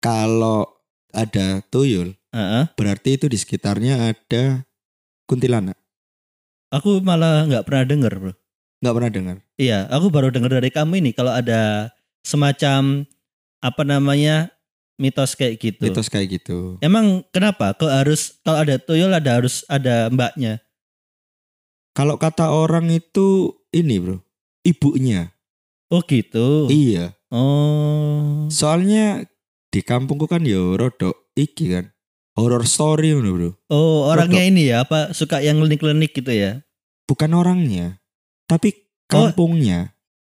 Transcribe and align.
kalau 0.00 0.64
ada 1.12 1.60
tuyul 1.68 2.16
Heeh. 2.32 2.64
berarti 2.72 3.20
itu 3.20 3.28
di 3.28 3.36
sekitarnya 3.36 4.16
ada 4.16 4.64
kuntilanak 5.28 5.76
aku 6.72 7.04
malah 7.04 7.44
nggak 7.44 7.68
pernah 7.68 7.84
denger 7.84 8.12
bro 8.16 8.32
nggak 8.82 8.94
pernah 8.96 9.12
dengar 9.12 9.36
Iya, 9.62 9.86
aku 9.94 10.10
baru 10.10 10.34
dengar 10.34 10.58
dari 10.58 10.74
kamu 10.74 10.98
ini 10.98 11.10
kalau 11.14 11.30
ada 11.30 11.94
semacam 12.26 13.06
apa 13.62 13.82
namanya 13.86 14.50
mitos 14.98 15.38
kayak 15.38 15.54
gitu. 15.62 15.86
mitos 15.86 16.10
kayak 16.10 16.42
gitu 16.42 16.82
Emang 16.82 17.22
kenapa? 17.30 17.78
Kok 17.78 17.86
harus 17.86 18.42
kalau 18.42 18.58
ada 18.58 18.82
tuyul 18.82 19.14
ada 19.14 19.38
harus 19.38 19.62
ada 19.70 20.10
mbaknya? 20.10 20.58
Kalau 21.92 22.16
kata 22.16 22.48
orang 22.48 22.88
itu 22.88 23.52
ini 23.70 23.96
bro 23.96 24.16
ibunya 24.62 25.30
Oh 25.92 26.00
gitu. 26.02 26.66
iya 26.66 27.14
Oh. 27.28 28.48
soalnya 28.48 29.28
di 29.68 29.80
kampungku 29.80 30.24
kan 30.24 30.40
yo 30.42 30.72
rodok 30.72 31.12
iki 31.32 31.68
kan 31.68 31.92
horror 32.32 32.64
story 32.64 33.10
ngono 33.10 33.30
bro 33.30 33.50
Oh 33.68 34.06
orangnya 34.06 34.42
ini 34.42 34.68
ya 34.68 34.82
apa 34.82 35.12
suka 35.12 35.38
yang 35.38 35.58
klinik-klinik 35.58 36.10
gitu 36.12 36.28
ya? 36.28 36.60
bukan 37.04 37.28
orangnya 37.32 37.98
tapi 38.46 38.72
Oh. 39.08 39.28
kampungnya 39.28 39.92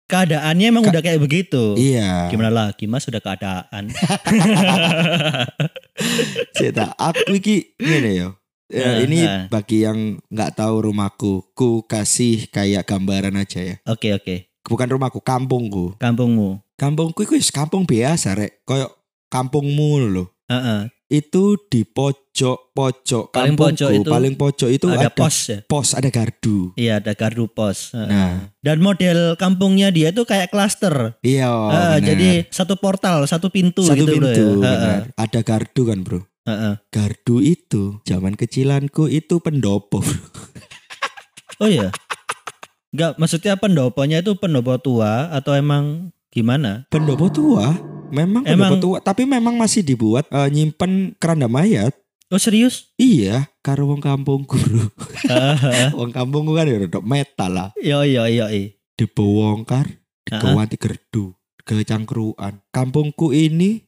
Keadaannya 0.07 0.71
emang 0.71 0.87
Ka- 0.87 0.95
udah 0.95 1.03
kayak 1.03 1.19
begitu. 1.19 1.75
iya 1.75 2.31
Gimana 2.31 2.71
lagi 2.71 2.87
mas 2.87 3.03
sudah 3.03 3.19
keadaan. 3.19 3.90
Cita, 6.55 6.95
aku 6.95 7.35
iki 7.35 7.75
ngene 7.77 8.11
yo. 8.14 8.29
Ya, 8.66 8.83
Nah, 8.83 8.96
ini 8.98 9.18
nah. 9.22 9.46
bagi 9.46 9.87
yang 9.87 10.18
nggak 10.26 10.59
tahu 10.59 10.90
rumahku, 10.90 11.55
ku 11.55 11.87
kasih 11.87 12.50
kayak 12.50 12.83
gambaran 12.83 13.38
aja 13.38 13.62
ya. 13.62 13.76
Oke 13.87 14.11
oke. 14.11 14.50
Bukan 14.66 14.90
rumahku, 14.90 15.22
kampungku. 15.22 15.94
Kampungmu. 16.02 16.59
Kampungku 16.74 17.22
itu 17.22 17.38
kampung 17.55 17.87
biasa 17.87 18.35
rek, 18.35 18.66
koyok 18.66 18.90
kampungmu 19.31 19.90
loh. 20.11 20.29
Heeh. 20.50 20.90
Itu 21.07 21.55
di 21.70 21.87
pojok 21.87 22.74
pojok 22.74 23.31
Paling 23.31 23.55
kampungku, 23.55 23.79
pojok 23.79 23.90
itu 23.94 24.11
paling 24.11 24.35
pojok 24.35 24.68
itu 24.74 24.87
ada, 24.90 25.07
ada, 25.07 25.11
pos 25.14 25.37
ya. 25.46 25.59
pos, 25.62 25.88
ada 25.94 26.11
gardu. 26.11 26.74
Iya 26.74 26.98
ada 26.98 27.14
gardu 27.14 27.46
pos. 27.46 27.94
Heeh. 27.94 28.11
Nah, 28.11 28.50
Dan 28.59 28.83
model 28.83 29.38
kampungnya 29.38 29.94
dia 29.94 30.11
tuh 30.11 30.26
kayak 30.26 30.50
klaster. 30.50 31.14
iya. 31.22 31.46
Benar. 31.46 32.02
jadi 32.02 32.31
satu 32.50 32.74
portal, 32.74 33.22
satu 33.31 33.46
pintu 33.55 33.87
satu 33.87 34.02
gitu 34.02 34.18
pintu, 34.18 34.59
loh 34.59 34.66
ya. 34.66 34.74
benar. 34.74 35.00
Ada 35.14 35.40
gardu 35.46 35.83
kan 35.87 36.02
bro. 36.02 36.26
Heeh. 36.47 36.75
Gardu 36.95 37.43
itu 37.43 37.99
zaman 38.07 38.39
kecilanku 38.39 39.11
itu 39.11 39.43
pendopo. 39.43 40.01
Oh 41.57 41.65
iya. 41.65 41.89
Enggak, 42.93 43.17
maksudnya 43.17 43.57
pendoponya 43.57 44.21
itu 44.21 44.37
pendopo 44.37 44.77
tua 44.77 45.33
atau 45.33 45.57
emang 45.57 46.13
gimana? 46.29 46.85
pendopo 46.93 47.33
tua. 47.33 47.73
Memang 48.13 48.45
Emang- 48.45 48.77
pendopo 48.77 48.77
tua, 48.77 48.99
tapi 49.01 49.25
memang 49.25 49.57
masih 49.57 49.81
dibuat 49.81 50.29
eh, 50.29 50.53
nyimpen 50.53 51.17
keranda 51.17 51.49
mayat. 51.49 51.97
Oh 52.29 52.37
serius? 52.37 52.93
Iya, 53.01 53.49
karo 53.65 53.89
wong 53.89 54.05
kampungku 54.05 54.61
bro. 54.61 54.85
Hahaha. 55.33 55.95
wong 55.99 56.13
kampungku 56.13 56.53
kan 56.53 56.69
ya 56.69 56.77
rodok 56.77 57.09
metal 57.09 57.51
lah. 57.57 57.69
Yo 57.81 58.05
yo 58.05 58.29
yo. 58.29 58.53
yo. 58.53 58.77
Dibongkar, 59.01 59.97
digawanti 60.29 60.77
gerdu, 60.77 61.33
ke 61.65 61.89
cangkruan. 61.89 62.61
Kampungku 62.69 63.33
ini 63.33 63.86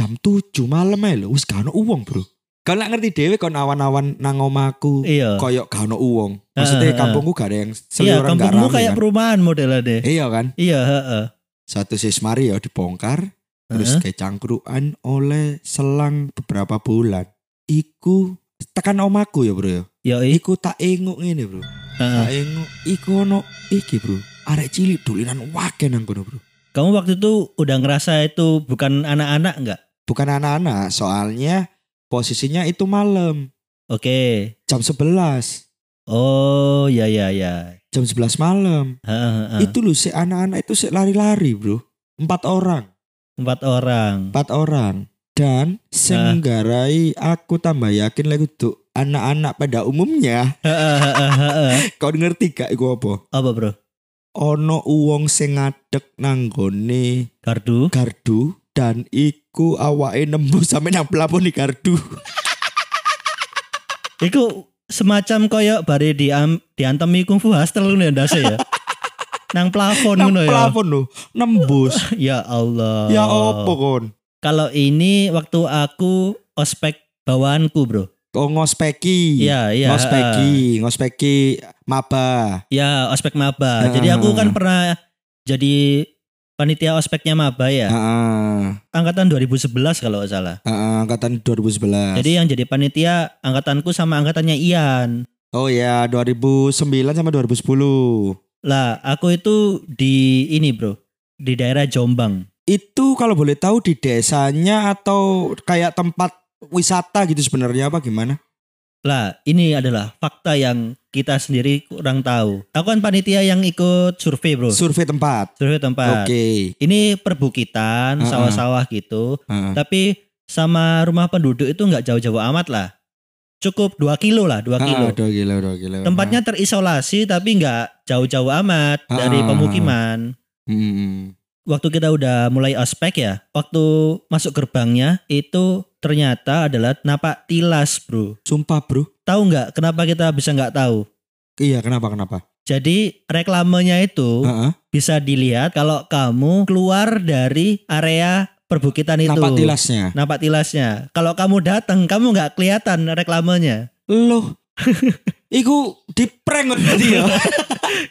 jam 0.00 0.16
7 0.16 0.64
malam 0.64 0.96
ae 1.04 1.20
lho, 1.20 1.28
wis 1.28 1.44
gak 1.44 1.60
ono 1.60 1.76
uwong, 1.76 2.08
Bro. 2.08 2.24
Kau 2.60 2.72
nak 2.72 2.88
ngerti 2.88 3.12
dhewe 3.12 3.36
kon 3.36 3.52
awan-awan 3.52 4.16
nang 4.16 4.40
omahku 4.40 5.04
Iya. 5.04 5.36
koyok 5.36 5.68
gak 5.68 5.84
ono 5.84 5.96
uwong. 5.96 6.32
Maksudnya 6.56 6.88
Heeh, 6.88 6.96
kampungku 6.96 7.32
gak 7.32 7.52
ada 7.52 7.56
yang 7.60 7.72
Iya, 7.72 7.84
seliuran 7.88 8.24
gak 8.24 8.28
kampungmu 8.48 8.64
rame. 8.64 8.74
kayak 8.74 8.88
kan. 8.88 8.96
perumahan 8.96 9.40
modelnya. 9.40 9.80
Iya 10.00 10.24
kan? 10.28 10.46
Iya, 10.56 10.80
heeh. 10.80 11.24
Satu 11.64 11.94
sismari 11.94 12.48
ya 12.48 12.56
dibongkar, 12.56 13.36
terus 13.66 13.96
Heeh. 13.96 14.00
kayak 14.02 14.16
cangkruan 14.16 14.84
oleh 15.00 15.60
selang 15.60 16.32
beberapa 16.32 16.80
bulan. 16.80 17.28
Iku 17.64 18.36
tekan 18.72 19.00
omaku 19.00 19.44
ya, 19.44 19.52
Bro 19.52 19.68
ya. 19.68 19.82
Yo 20.00 20.16
i. 20.20 20.36
Iku 20.36 20.56
tak 20.56 20.80
enguk 20.80 21.20
ngene, 21.20 21.44
Bro. 21.44 21.60
Heeh. 21.96 22.16
Tak 22.16 22.30
enguk 22.32 22.68
iku 22.84 23.10
ono 23.20 23.38
iki, 23.68 23.96
Bro. 23.96 24.16
Arek 24.46 24.68
cilik 24.68 25.00
dolinan 25.00 25.48
wake 25.52 25.88
nang 25.88 26.04
kono, 26.04 26.24
Bro. 26.24 26.40
Kamu 26.70 26.94
waktu 26.94 27.18
itu 27.18 27.50
udah 27.56 27.76
ngerasa 27.78 28.22
itu 28.22 28.62
bukan 28.62 29.02
anak-anak 29.02 29.54
enggak? 29.58 29.80
Bukan 30.10 30.26
anak-anak, 30.26 30.90
soalnya 30.90 31.70
posisinya 32.10 32.66
itu 32.66 32.82
malam, 32.82 33.54
Oke. 33.86 34.58
jam 34.66 34.82
11. 34.82 35.70
Oh, 36.10 36.90
ya 36.90 37.06
ya 37.06 37.30
ya. 37.30 37.78
jam 37.94 38.02
11 38.02 38.34
malam. 38.42 38.98
Heeh, 39.06 39.32
heeh. 39.54 39.60
Itu 39.70 39.78
loh 39.78 39.94
si 39.94 40.10
anak-anak 40.10 40.66
itu 40.66 40.74
si 40.74 40.90
lari-lari, 40.90 41.54
Bro. 41.54 41.78
Empat 42.18 42.42
orang, 42.42 42.90
empat 43.38 43.62
orang. 43.62 44.34
empat 44.34 44.48
orang. 44.50 45.06
Dan 45.30 45.78
sing 45.94 46.42
nggarai 46.42 47.14
aku 47.14 47.62
tambah 47.62 47.94
yakin 47.94 48.26
lagi 48.28 48.50
tuh 48.50 48.90
anak-anak 48.92 49.56
pada 49.56 49.86
umumnya. 49.86 50.58
Kau 52.02 52.10
ngerti 52.10 52.50
gak 52.50 52.74
iku 52.74 52.98
apa? 52.98 53.12
Apa 53.30 53.50
bro? 53.54 53.70
Ono 54.36 54.82
uwong 54.84 55.30
sing 55.32 55.56
ngadeg 55.56 56.12
nanggone 56.20 57.34
Gardu? 57.40 57.88
gardu 57.88 58.58
dan 58.76 59.08
iku 59.50 59.74
awake 59.82 60.30
nembus 60.30 60.64
sampe 60.70 60.94
nang 60.94 61.10
plafon 61.10 61.42
di 61.42 61.50
gardu. 61.50 61.98
Iku 64.20 64.68
semacam 64.84 65.48
koyo 65.48 65.80
bare 65.82 66.12
di 66.12 66.28
diantemi 66.76 67.24
kungfu 67.24 67.50
hustle 67.50 67.88
ngono 67.88 68.04
ya 68.06 68.12
ndase 68.14 68.40
ya. 68.40 68.56
Nang 69.56 69.74
plafon 69.74 70.14
nang 70.14 70.30
ngono 70.30 70.46
ya. 70.46 70.52
plafon 70.52 70.86
lho, 70.86 71.02
nembus. 71.34 71.96
Ya 72.14 72.38
Allah. 72.44 73.10
ya 73.10 73.26
opo 73.26 73.72
kon? 73.74 74.04
Kalau 74.38 74.70
ini 74.70 75.32
waktu 75.34 75.66
aku 75.66 76.38
ospek 76.54 77.00
bawaanku, 77.26 77.80
Bro. 77.82 78.04
Oh 78.36 78.46
ngospeki. 78.46 79.42
Iya, 79.42 79.74
iya. 79.74 79.88
Ngospeki, 79.90 80.84
ngospeki 80.84 81.36
maba. 81.82 82.62
Ya, 82.70 83.10
ospek 83.10 83.34
maba. 83.34 83.88
Heeh. 83.88 83.98
Jadi 83.98 84.08
aku 84.14 84.36
kan 84.38 84.54
pernah 84.54 84.94
jadi 85.42 86.06
panitia 86.60 86.92
ospeknya 86.92 87.32
maba 87.32 87.72
ya. 87.72 87.88
Heeh. 87.88 88.76
Angkatan 88.92 89.32
2011 89.32 89.72
kalau 90.04 90.20
nggak 90.20 90.28
salah. 90.28 90.56
Heeh, 90.68 90.94
angkatan 91.08 91.40
2011. 91.40 92.20
Jadi 92.20 92.30
yang 92.36 92.44
jadi 92.44 92.68
panitia 92.68 93.40
angkatanku 93.40 93.96
sama 93.96 94.20
angkatannya 94.20 94.60
Ian. 94.60 95.24
Oh 95.56 95.72
ya, 95.72 96.04
2009 96.04 96.76
sama 97.16 97.32
2010. 97.32 98.36
Lah, 98.60 99.00
aku 99.00 99.32
itu 99.32 99.80
di 99.88 100.44
ini, 100.52 100.76
Bro. 100.76 101.00
Di 101.40 101.56
daerah 101.56 101.88
Jombang. 101.88 102.44
Itu 102.68 103.16
kalau 103.16 103.32
boleh 103.32 103.56
tahu 103.56 103.80
di 103.80 103.96
desanya 103.96 104.92
atau 104.92 105.56
kayak 105.64 105.96
tempat 105.96 106.36
wisata 106.68 107.24
gitu 107.24 107.40
sebenarnya 107.40 107.88
apa 107.88 108.04
gimana? 108.04 108.36
Lah, 109.00 109.32
ini 109.48 109.72
adalah 109.72 110.12
fakta 110.20 110.60
yang 110.60 110.92
kita 111.08 111.40
sendiri 111.40 111.88
kurang 111.88 112.20
tahu. 112.20 112.60
Aku 112.76 112.86
kan 112.92 113.00
panitia 113.00 113.40
yang 113.40 113.64
ikut 113.64 114.20
survei, 114.20 114.60
Bro. 114.60 114.76
Survei 114.76 115.08
tempat. 115.08 115.56
Survei 115.56 115.80
tempat. 115.80 116.28
Oke. 116.28 116.76
Ini 116.76 117.16
perbukitan, 117.16 118.20
sawah-sawah 118.20 118.84
gitu. 118.92 119.40
Heeh. 119.48 119.72
Tapi 119.72 120.02
sama 120.44 121.00
rumah 121.08 121.32
penduduk 121.32 121.64
itu 121.64 121.80
nggak 121.80 122.04
jauh-jauh 122.04 122.42
amat 122.52 122.68
lah. 122.68 122.88
Cukup 123.60 123.96
2 123.96 124.12
kilo 124.20 124.44
lah, 124.44 124.60
2 124.64 124.76
kilo. 124.80 125.06
Ah, 125.08 125.12
dua 125.12 125.28
kilo, 125.28 125.54
dua 125.60 125.76
kilo. 125.76 125.96
Tempatnya 126.00 126.40
terisolasi 126.40 127.28
tapi 127.28 127.60
nggak 127.60 128.08
jauh-jauh 128.08 128.48
amat 128.64 129.04
Ah, 129.08 129.16
dari 129.16 129.40
ah, 129.40 129.46
pemukiman. 129.48 130.18
Hmm. 130.64 131.36
Waktu 131.68 131.88
kita 131.92 132.08
udah 132.08 132.48
mulai 132.48 132.72
ospek 132.76 133.20
ya, 133.20 133.44
waktu 133.52 133.80
masuk 134.32 134.56
gerbangnya 134.56 135.20
itu 135.28 135.84
ternyata 136.00 136.66
adalah 136.66 136.96
napak 137.04 137.46
tilas 137.46 138.00
bro. 138.02 138.40
Sumpah 138.42 138.80
bro. 138.82 139.06
Tahu 139.22 139.40
nggak 139.52 139.76
kenapa 139.76 140.02
kita 140.08 140.26
bisa 140.32 140.50
nggak 140.56 140.74
tahu? 140.74 141.06
Iya 141.60 141.84
kenapa 141.84 142.08
kenapa? 142.10 142.42
Jadi 142.64 143.26
reklamenya 143.28 144.00
itu 144.04 144.44
Heeh. 144.44 144.70
bisa 144.88 145.20
dilihat 145.20 145.76
kalau 145.76 146.04
kamu 146.08 146.64
keluar 146.68 147.20
dari 147.20 147.84
area 147.88 148.48
perbukitan 148.70 149.18
itu. 149.18 149.34
Nampak 149.34 149.58
tilasnya. 149.58 150.04
Nampak 150.14 150.38
tilasnya. 150.38 150.88
Kalau 151.10 151.34
kamu 151.34 151.56
datang, 151.66 152.06
kamu 152.06 152.30
nggak 152.30 152.54
kelihatan 152.54 153.10
reklamenya. 153.10 153.90
Loh. 154.06 154.54
Iku 155.50 155.98
di 156.14 156.30
prank 156.30 156.78
ya. 157.02 157.26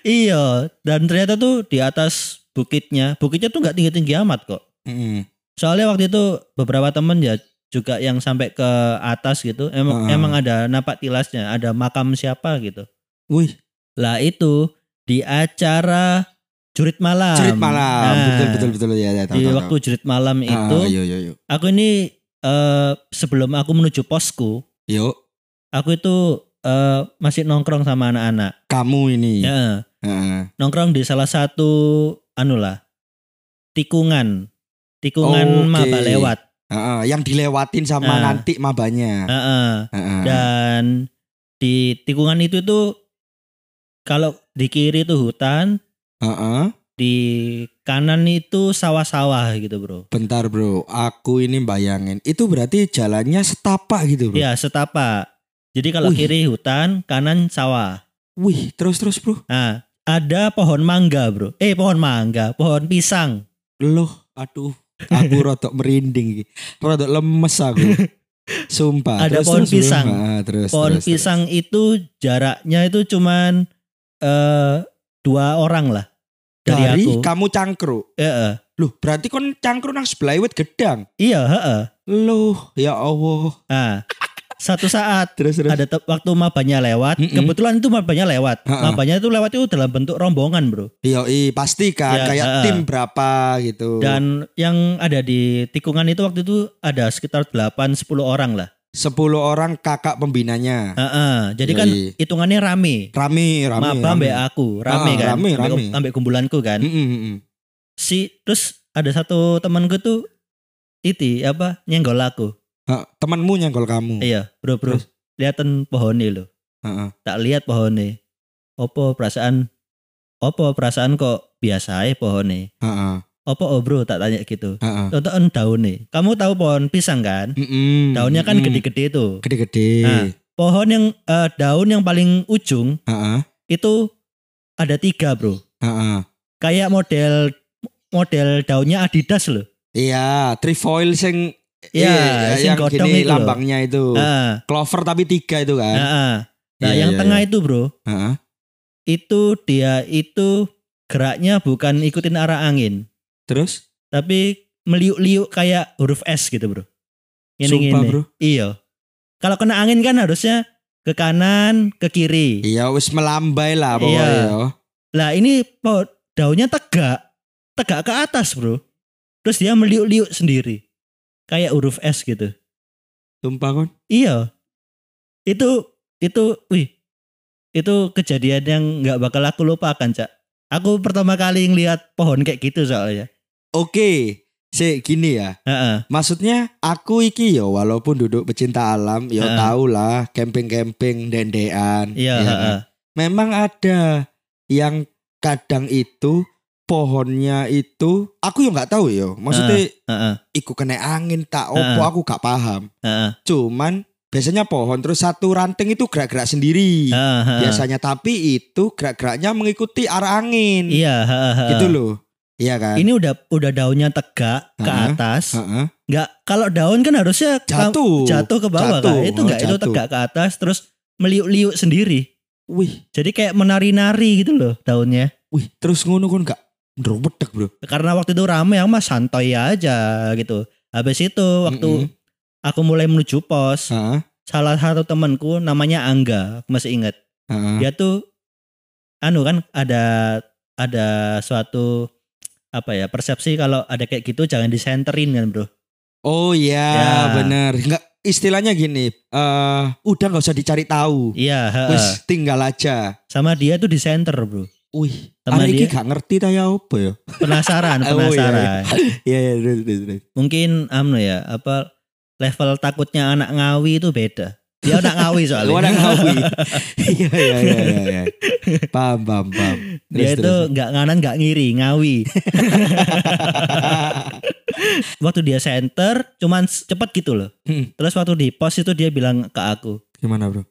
Iya, 0.03 0.67
dan 0.83 1.07
ternyata 1.07 1.39
tuh 1.39 1.63
di 1.63 1.79
atas 1.79 2.43
bukitnya, 2.51 3.15
bukitnya 3.15 3.47
tuh 3.47 3.63
nggak 3.63 3.79
tinggi-tinggi 3.79 4.11
amat 4.19 4.43
kok. 4.43 4.61
Heeh. 4.83 5.23
Soalnya 5.55 5.87
waktu 5.87 6.11
itu 6.11 6.39
beberapa 6.55 6.91
temen 6.91 7.23
ya 7.23 7.39
juga 7.69 7.97
yang 7.97 8.17
sampai 8.17 8.49
ke 8.49 8.69
atas 8.99 9.41
gitu, 9.41 9.69
emang 9.71 10.03
Ah. 10.03 10.09
emang 10.09 10.31
ada 10.33 10.65
napak 10.65 10.97
tilasnya, 10.97 11.49
ada 11.49 11.69
makam 11.71 12.13
siapa 12.13 12.57
gitu. 12.59 12.85
Wih, 13.27 13.53
Lah 13.93 14.17
itu 14.17 14.71
di 15.03 15.19
acara 15.19 16.25
jurit 16.71 16.97
malam. 16.97 17.35
cerit 17.35 17.53
malam. 17.55 18.03
Nah, 18.07 18.25
betul 18.27 18.47
betul 18.49 18.69
betul 18.71 18.89
ya, 18.95 19.11
ya 19.11 19.23
tahu, 19.23 19.35
Di 19.35 19.43
tahu, 19.43 19.55
waktu 19.55 19.69
tahu. 19.71 19.83
jurit 19.83 20.03
malam 20.03 20.37
itu, 20.39 20.77
iya 20.87 21.01
iya 21.03 21.17
iya. 21.21 21.31
aku 21.45 21.69
ini 21.69 22.09
eh, 22.39 22.91
sebelum 23.09 23.51
aku 23.51 23.71
menuju 23.71 24.01
posku, 24.01 24.63
Yuk, 24.87 25.13
aku 25.69 25.93
itu 25.93 26.15
eh, 26.59 27.01
masih 27.17 27.43
nongkrong 27.43 27.83
sama 27.83 28.09
anak-anak. 28.09 28.65
kamu 28.65 29.13
ini. 29.13 29.43
Ya, 29.43 29.83
Heeh. 29.99 30.47
nongkrong 30.55 30.89
di 30.89 31.03
salah 31.03 31.27
satu 31.27 31.67
anu 32.33 32.55
lah 32.55 32.81
tikungan 33.71 34.47
tikungan 34.99 35.47
Oke. 35.61 35.69
maba 35.69 35.99
lewat 36.01 36.39
Heeh, 36.69 36.99
yang 37.07 37.21
dilewatin 37.21 37.81
sama 37.83 38.13
Ah. 38.13 38.21
nanti 38.23 38.55
mabanya. 38.57 39.25
Heeh. 39.25 39.69
Heeh. 39.89 40.21
dan 40.21 40.83
di 41.57 41.75
tikungan 41.99 42.39
itu 42.39 42.61
tuh 42.61 42.93
kalau 44.01 44.31
di 44.51 44.67
kiri 44.67 45.01
itu 45.01 45.15
hutan 45.15 45.77
Heeh. 46.19 46.71
di 46.93 47.15
kanan 47.81 48.23
itu 48.23 48.71
sawah-sawah 48.71 49.55
gitu 49.55 49.77
bro 49.77 49.99
Bentar 50.07 50.45
bro, 50.45 50.83
aku 50.85 51.39
ini 51.39 51.59
bayangin. 51.59 52.19
Itu 52.21 52.45
berarti 52.45 52.85
jalannya 52.85 53.39
setapak 53.39 54.05
gitu 54.07 54.29
bro. 54.29 54.37
ya 54.37 54.53
setapak 54.53 55.29
jadi 55.71 55.89
kalau 55.91 56.09
Wih. 56.11 56.17
kiri 56.17 56.45
hutan 56.45 57.01
kanan 57.03 57.47
sawah 57.47 58.03
Wih, 58.35 58.71
terus 58.73 58.97
terus 58.97 59.17
bro. 59.17 59.41
nah 59.45 59.83
ada 60.03 60.49
pohon 60.49 60.81
mangga 60.81 61.27
bro 61.29 61.53
eh 61.57 61.73
pohon 61.73 61.97
mangga 61.97 62.53
pohon 62.53 62.85
pisang 62.85 63.45
Loh, 63.79 64.11
aduh. 64.33 64.75
Aku 65.07 65.35
rodok 65.39 65.71
merinding. 65.71 66.27
iki. 66.35 66.43
Rodok 66.83 67.07
lemes 67.07 67.55
aku. 67.63 67.87
Sumpah. 68.67 69.29
Ada 69.29 69.39
Terus, 69.39 69.47
pohon 69.47 69.61
terus, 69.63 69.71
pisang. 69.71 70.07
Ah, 70.09 70.39
terus, 70.41 70.69
pohon 70.73 70.93
terus, 70.97 71.05
pisang 71.05 71.39
itu 71.47 72.01
jaraknya 72.17 72.89
itu 72.89 73.05
cuman 73.05 73.69
eh 74.19 74.77
dua 75.21 75.61
orang 75.61 75.93
lah 75.93 76.05
terus. 76.65 76.81
dari, 76.81 76.83
Dari 76.83 77.03
aku. 77.05 77.21
kamu 77.21 77.45
cangkruk. 77.53 78.05
Eh, 78.17 78.25
eh. 78.25 78.53
Loh, 78.79 78.91
berarti 78.95 79.27
kon 79.27 79.53
cangkruk 79.59 79.93
nang 79.93 80.07
sebelah 80.07 80.39
wit 80.39 80.55
gedang. 80.55 81.05
Iya, 81.19 81.45
heeh. 81.45 81.81
Loh, 82.09 82.73
ya 82.73 82.95
Allah. 82.97 83.53
Nah, 83.69 83.93
satu 84.59 84.85
saat 84.85 85.33
Terus 85.33 85.55
terus. 85.55 85.71
ada 85.71 85.87
waktu 86.03 86.29
mabanya 86.35 86.77
lewat, 86.77 87.15
Mm-mm. 87.15 87.31
kebetulan 87.33 87.79
itu 87.79 87.87
mabanya 87.87 88.27
lewat. 88.27 88.67
Ha-ha. 88.67 88.91
Mabanya 88.91 89.15
itu 89.15 89.31
lewat 89.31 89.49
itu 89.49 89.65
dalam 89.65 89.87
bentuk 89.87 90.19
rombongan, 90.19 90.67
Bro. 90.67 90.91
Iya, 90.99 91.23
iya, 91.25 91.49
pasti 91.49 91.89
kan 91.89 92.13
Ya, 92.13 92.23
kayak 92.27 92.45
ah. 92.45 92.63
tim 92.67 92.77
berapa 92.83 93.31
gitu. 93.61 94.03
Dan 94.03 94.45
yang 94.53 94.99
ada 94.99 95.19
di 95.19 95.63
tikungan 95.65 96.05
itu 96.05 96.21
waktu 96.21 96.43
itu 96.43 96.67
ada 96.79 97.07
sekitar 97.07 97.47
8 97.47 97.71
10 97.95 98.03
orang 98.19 98.53
lah. 98.53 98.67
10 98.91 99.15
orang 99.31 99.77
kakak 99.77 100.17
pembinanya. 100.17 100.91
Heeh. 100.93 101.55
Jadi 101.55 101.71
kan 101.71 101.87
Yoi. 101.87 102.17
hitungannya 102.17 102.59
rame. 102.59 102.95
Rame, 103.09 103.63
rame. 103.63 103.83
Maba 103.95 104.11
rame. 104.11 104.27
mbak 104.27 104.37
aku, 104.45 104.67
rame 104.81 105.11
Ah, 105.11 105.15
kan. 105.15 105.27
rame, 105.33 105.49
Ambek- 105.49 105.71
rame. 105.71 105.83
ambek 105.93 106.11
kumpulanku 106.11 106.59
kan. 106.59 106.83
Mm, 106.83 106.91
mm, 106.91 107.07
mm. 107.23 107.35
Si 107.95 108.43
terus 108.43 108.83
ada 108.91 109.07
satu 109.09 109.59
temanku 109.59 109.95
tuh 109.97 110.27
iti 110.99 111.47
apa 111.47 111.79
nyenggol 111.85 112.19
aku. 112.19 112.58
Ha, 112.89 113.05
temanmu 113.21 113.53
nyenggol 113.61 113.85
kamu. 113.85 114.25
Iya, 114.25 114.49
bro 114.65 114.81
bro. 114.81 114.97
Terus? 114.97 115.05
Lihatin 115.37 115.85
pohonnya. 115.85 116.49
Heeh. 116.81 117.07
Tak 117.21 117.37
lihat 117.37 117.63
pohonnya. 117.69 118.17
Opo 118.79 119.13
perasaan 119.13 119.69
Opo 120.39 120.71
perasaan 120.71 121.19
kok 121.19 121.59
biasa 121.59 122.07
aja 122.07 122.15
pohonnya. 122.15 122.71
Heeh. 122.81 123.15
Opo 123.43 123.65
oh 123.67 123.81
bro 123.83 124.07
tak 124.07 124.23
tanya 124.23 124.39
gitu. 124.47 124.79
Tonton 124.79 125.51
daunnya. 125.51 126.07
Kamu 126.09 126.37
tahu 126.39 126.53
pohon 126.55 126.87
pisang 126.87 127.19
kan? 127.19 127.51
Mm-mm, 127.57 128.13
Daunnya 128.15 128.45
kan 128.45 128.57
mm-mm. 128.57 128.65
gede-gede 128.71 129.11
tuh. 129.11 129.41
Gede-gede. 129.43 130.05
Nah. 130.05 130.27
Pohon 130.55 130.87
yang 130.87 131.05
eh, 131.11 131.47
daun 131.59 131.87
yang 131.91 132.03
paling 132.03 132.43
ujung 132.47 132.99
Heeh. 133.03 133.39
itu 133.67 134.11
ada 134.79 134.95
tiga 134.95 135.35
bro. 135.35 135.59
Heeh. 135.83 136.23
Kayak 136.61 136.89
model 136.93 137.51
model 138.15 138.63
daunnya 138.63 139.03
Adidas 139.03 139.51
loh. 139.51 139.65
Iya, 139.91 140.53
trefoil 140.61 141.17
sing 141.17 141.58
Iya, 141.89 142.11
iya, 142.11 142.55
sing 142.55 142.67
yang 142.67 142.77
godong 142.77 143.07
gini 143.07 143.23
itu 143.23 143.27
loh. 143.27 143.39
lambangnya 143.39 143.77
itu. 143.79 144.03
Ah, 144.13 144.59
Clover 144.67 145.01
tapi 145.01 145.23
tiga 145.23 145.63
itu 145.63 145.79
kan. 145.79 145.95
ah, 145.95 146.03
ah. 146.03 146.33
Nah, 146.79 146.91
Iya, 146.91 146.99
yang 147.01 147.11
iya, 147.11 147.19
tengah 147.19 147.39
iya. 147.39 147.47
itu 147.47 147.57
bro, 147.59 147.83
Heeh. 148.03 148.33
itu 149.05 149.41
dia 149.63 149.93
itu 150.03 150.67
geraknya 151.07 151.59
bukan 151.59 151.99
ikutin 151.99 152.35
arah 152.35 152.63
angin, 152.63 153.07
Terus? 153.45 153.87
tapi 154.07 154.67
meliuk-liuk 154.83 155.47
kayak 155.49 155.95
huruf 155.95 156.19
S 156.23 156.47
gitu 156.47 156.67
bro. 156.67 156.83
Ini 157.57 157.67
Sumpah, 157.67 157.83
gini. 157.99 158.07
bro. 158.07 158.21
Iya. 158.39 158.67
Kalau 159.39 159.55
kena 159.55 159.79
angin 159.79 159.99
kan 159.99 160.19
harusnya 160.19 160.67
ke 161.03 161.11
kanan, 161.11 161.95
ke 161.95 162.07
kiri. 162.07 162.59
Iya, 162.59 162.91
wis 162.91 163.11
melambai 163.11 163.75
lah 163.75 163.95
Iya. 163.95 164.03
pokoknya. 164.03 164.27
yo. 164.45 164.63
Lah 165.15 165.29
ini 165.31 165.63
daunnya 166.35 166.67
tegak, 166.67 167.19
tegak 167.73 168.03
ke 168.03 168.13
atas 168.13 168.51
bro. 168.51 168.79
Terus 169.41 169.57
dia 169.57 169.71
meliuk-liuk 169.73 170.27
sendiri, 170.29 170.88
kayak 171.49 171.73
huruf 171.73 171.97
S 172.05 172.21
gitu. 172.21 172.53
Sumpah 173.41 173.73
kon. 173.73 173.89
Iya. 174.05 174.53
Itu 175.43 175.89
itu, 176.21 176.61
wih, 176.69 176.99
itu 177.73 177.95
kejadian 178.13 178.63
yang 178.65 178.83
nggak 179.05 179.19
bakal 179.21 179.41
aku 179.45 179.61
lupakan 179.65 180.09
cak 180.09 180.29
aku 180.69 181.01
pertama 181.01 181.37
kali 181.37 181.69
ngeliat 181.69 182.13
pohon 182.17 182.41
kayak 182.41 182.61
gitu 182.61 182.85
soalnya 182.85 183.29
Oke, 183.69 184.49
sih 184.73 184.97
gini 185.05 185.37
ya. 185.37 185.61
Heeh. 185.61 186.01
Maksudnya 186.09 186.73
aku 186.81 187.21
iki 187.21 187.53
yo 187.53 187.69
walaupun 187.77 188.17
duduk 188.17 188.49
pecinta 188.49 188.97
alam, 188.97 189.29
yo 189.29 189.45
Heeh. 189.45 189.53
tau 189.53 189.85
lah 189.85 190.25
camping-camping 190.33 191.29
dendean. 191.29 192.17
iya 192.17 192.41
ya 192.41 192.41
kan? 192.41 192.49
heeh. 192.49 192.79
Memang 193.13 193.53
ada 193.53 194.25
yang 194.65 195.05
kadang 195.37 195.85
itu 195.85 196.49
pohonnya 196.89 197.69
itu 197.69 198.33
aku 198.41 198.65
yo 198.65 198.73
nggak 198.73 198.89
tahu 198.89 199.13
yo. 199.13 199.37
Maksudnya 199.37 199.85
Heeh. 200.09 200.33
iku 200.57 200.73
kena 200.73 200.97
angin 200.97 201.45
tak 201.45 201.69
opo 201.69 201.77
Heeh. 201.77 202.01
aku 202.01 202.19
gak 202.25 202.41
paham. 202.41 202.89
Heeh. 203.05 203.37
Cuman 203.45 204.01
biasanya 204.27 204.65
pohon 204.65 204.97
terus 204.97 205.21
satu 205.21 205.53
ranting 205.53 205.93
itu 205.93 206.09
gerak-gerak 206.09 206.49
sendiri. 206.49 207.13
Heeh, 207.13 207.39
heeh. 207.45 207.59
Biasanya 207.61 208.01
tapi 208.01 208.57
itu 208.57 208.89
gerak-geraknya 208.97 209.53
mengikuti 209.53 210.09
arah 210.09 210.41
angin. 210.41 210.89
iya 210.89 211.21
heeh, 211.23 211.53
heeh. 211.53 211.69
Gitu 211.77 211.85
loh. 211.87 212.13
Iya 212.59 212.75
kan? 212.75 212.99
ini 212.99 213.15
udah 213.15 213.39
udah 213.55 213.71
daunnya 213.71 214.11
tegak 214.11 214.75
ke 214.75 214.83
Heeh. 214.83 215.15
atas 215.15 215.55
Heeh. 215.55 215.87
nggak 216.11 216.27
kalau 216.43 216.67
daun 216.67 216.99
kan 217.07 217.15
harusnya 217.15 217.55
Jatuh. 217.63 218.27
jatuh 218.27 218.59
ke 218.59 218.67
bawah 218.67 218.99
Jatuh. 218.99 219.15
kan 219.15 219.23
itu 219.23 219.39
Oh, 219.39 219.45
nggak 219.47 219.59
itu 219.63 219.75
jatuh. 219.79 219.83
tegak 219.87 220.07
ke 220.11 220.17
atas 220.19 220.51
terus 220.59 220.77
meliuk-liuk 221.15 221.79
sendiri 221.79 222.35
Wih, 222.67 223.07
jadi 223.15 223.31
kayak 223.31 223.55
menari-nari 223.55 224.43
gitu 224.43 224.51
loh 224.59 224.75
daunnya 224.83 225.31
wih, 225.49 225.71
terus 225.79 226.03
ngono 226.03 226.27
kan 226.27 226.43
gak 226.99 227.01
ndrobedek, 227.01 227.49
Bro. 227.49 227.67
karena 227.81 228.11
waktu 228.13 228.35
itu 228.35 228.43
rame 228.43 228.75
yang 228.75 228.91
mas 228.91 229.07
santai 229.07 229.55
aja 229.55 229.95
gitu 230.35 230.67
habis 230.89 231.17
itu 231.17 231.47
waktu 231.63 231.89
Mm-mm. 232.03 232.11
aku 232.59 232.83
mulai 232.83 233.07
menuju 233.07 233.39
pos 233.41 233.87
Heeh. 233.89 234.19
salah 234.43 234.75
satu 234.75 235.01
temanku 235.01 235.57
namanya 235.57 236.03
Angga 236.05 236.59
aku 236.59 236.69
masih 236.69 236.91
ingat 236.93 237.15
Heeh. 237.47 237.79
dia 237.79 237.89
tuh 237.89 238.27
anu 239.19 239.43
kan 239.43 239.63
ada 239.71 240.03
ada 240.75 241.07
suatu 241.39 242.07
apa 242.69 242.93
ya 242.93 243.07
persepsi 243.07 243.55
kalau 243.55 243.81
ada 243.83 244.03
kayak 244.03 244.23
gitu 244.23 244.43
jangan 244.43 244.67
disenterin 244.67 245.33
kan 245.33 245.47
bro 245.49 245.65
Oh 246.19 246.51
iya, 246.51 246.75
Ya. 246.91 247.11
bener. 247.31 247.79
Enggak 247.79 248.03
istilahnya 248.19 248.75
gini, 248.75 249.07
eh 249.07 249.83
udah 250.03 250.25
nggak 250.27 250.43
usah 250.43 250.51
dicari 250.51 250.83
tahu. 250.83 251.31
iya 251.31 251.71
heeh. 251.71 251.95
Wis 251.95 252.27
tinggal 252.27 252.59
aja. 252.59 253.15
sama 253.31 253.55
dia 253.55 253.79
tuh 253.79 253.87
disenter 253.87 254.35
bro 254.35 254.67
Wih, 254.89 255.37
ini 255.45 255.85
dia- 255.85 255.91
gak 255.91 256.05
ngerti 256.09 256.35
ta 256.41 256.49
ya 256.49 256.65
apa 256.65 256.95
ya? 256.97 257.13
penasaran 257.37 258.01
Oh, 258.09 258.09
iya, 258.09 258.17
penasaran. 258.17 258.81
Iya, 259.21 259.39
iya, 259.53 260.15
mungkin 260.33 260.89
anu 260.89 261.21
ya 261.21 261.45
apa 261.45 261.93
level 262.41 262.73
takutnya 262.81 263.37
anak 263.37 263.53
ngawi 263.53 264.01
itu 264.01 264.09
beda. 264.09 264.57
Dia 264.81 264.97
anak 264.97 265.13
ngawi 265.13 265.43
soalnya. 265.51 265.69
Lu 265.69 265.77
anak 265.77 265.93
ngawi. 265.93 266.33
Iya, 267.09 267.29
iya, 267.29 267.57
iya, 267.59 267.79
iya, 267.83 268.01
iya. 268.05 268.23
Paham, 268.89 269.25
paham, 269.27 269.47
paham. 269.51 269.77
Dia 270.09 270.33
itu 270.33 270.53
nggak 270.73 270.89
nganan 270.89 271.17
nggak 271.21 271.35
ngiri 271.37 271.67
ngawi. 271.77 272.15
Waktu 275.19 275.39
dia 275.43 275.59
center 275.59 276.23
cuman 276.39 276.63
cepet 276.65 277.09
gitu 277.13 277.35
loh. 277.35 277.49
Hmm, 277.67 277.91
terus 277.93 278.15
waktu 278.15 278.33
di 278.33 278.47
pos 278.49 278.73
itu 278.73 278.89
dia 278.93 279.11
bilang 279.11 279.51
ke 279.51 279.61
aku 279.61 279.99
Gimana, 280.17 280.49
Bro? 280.49 280.63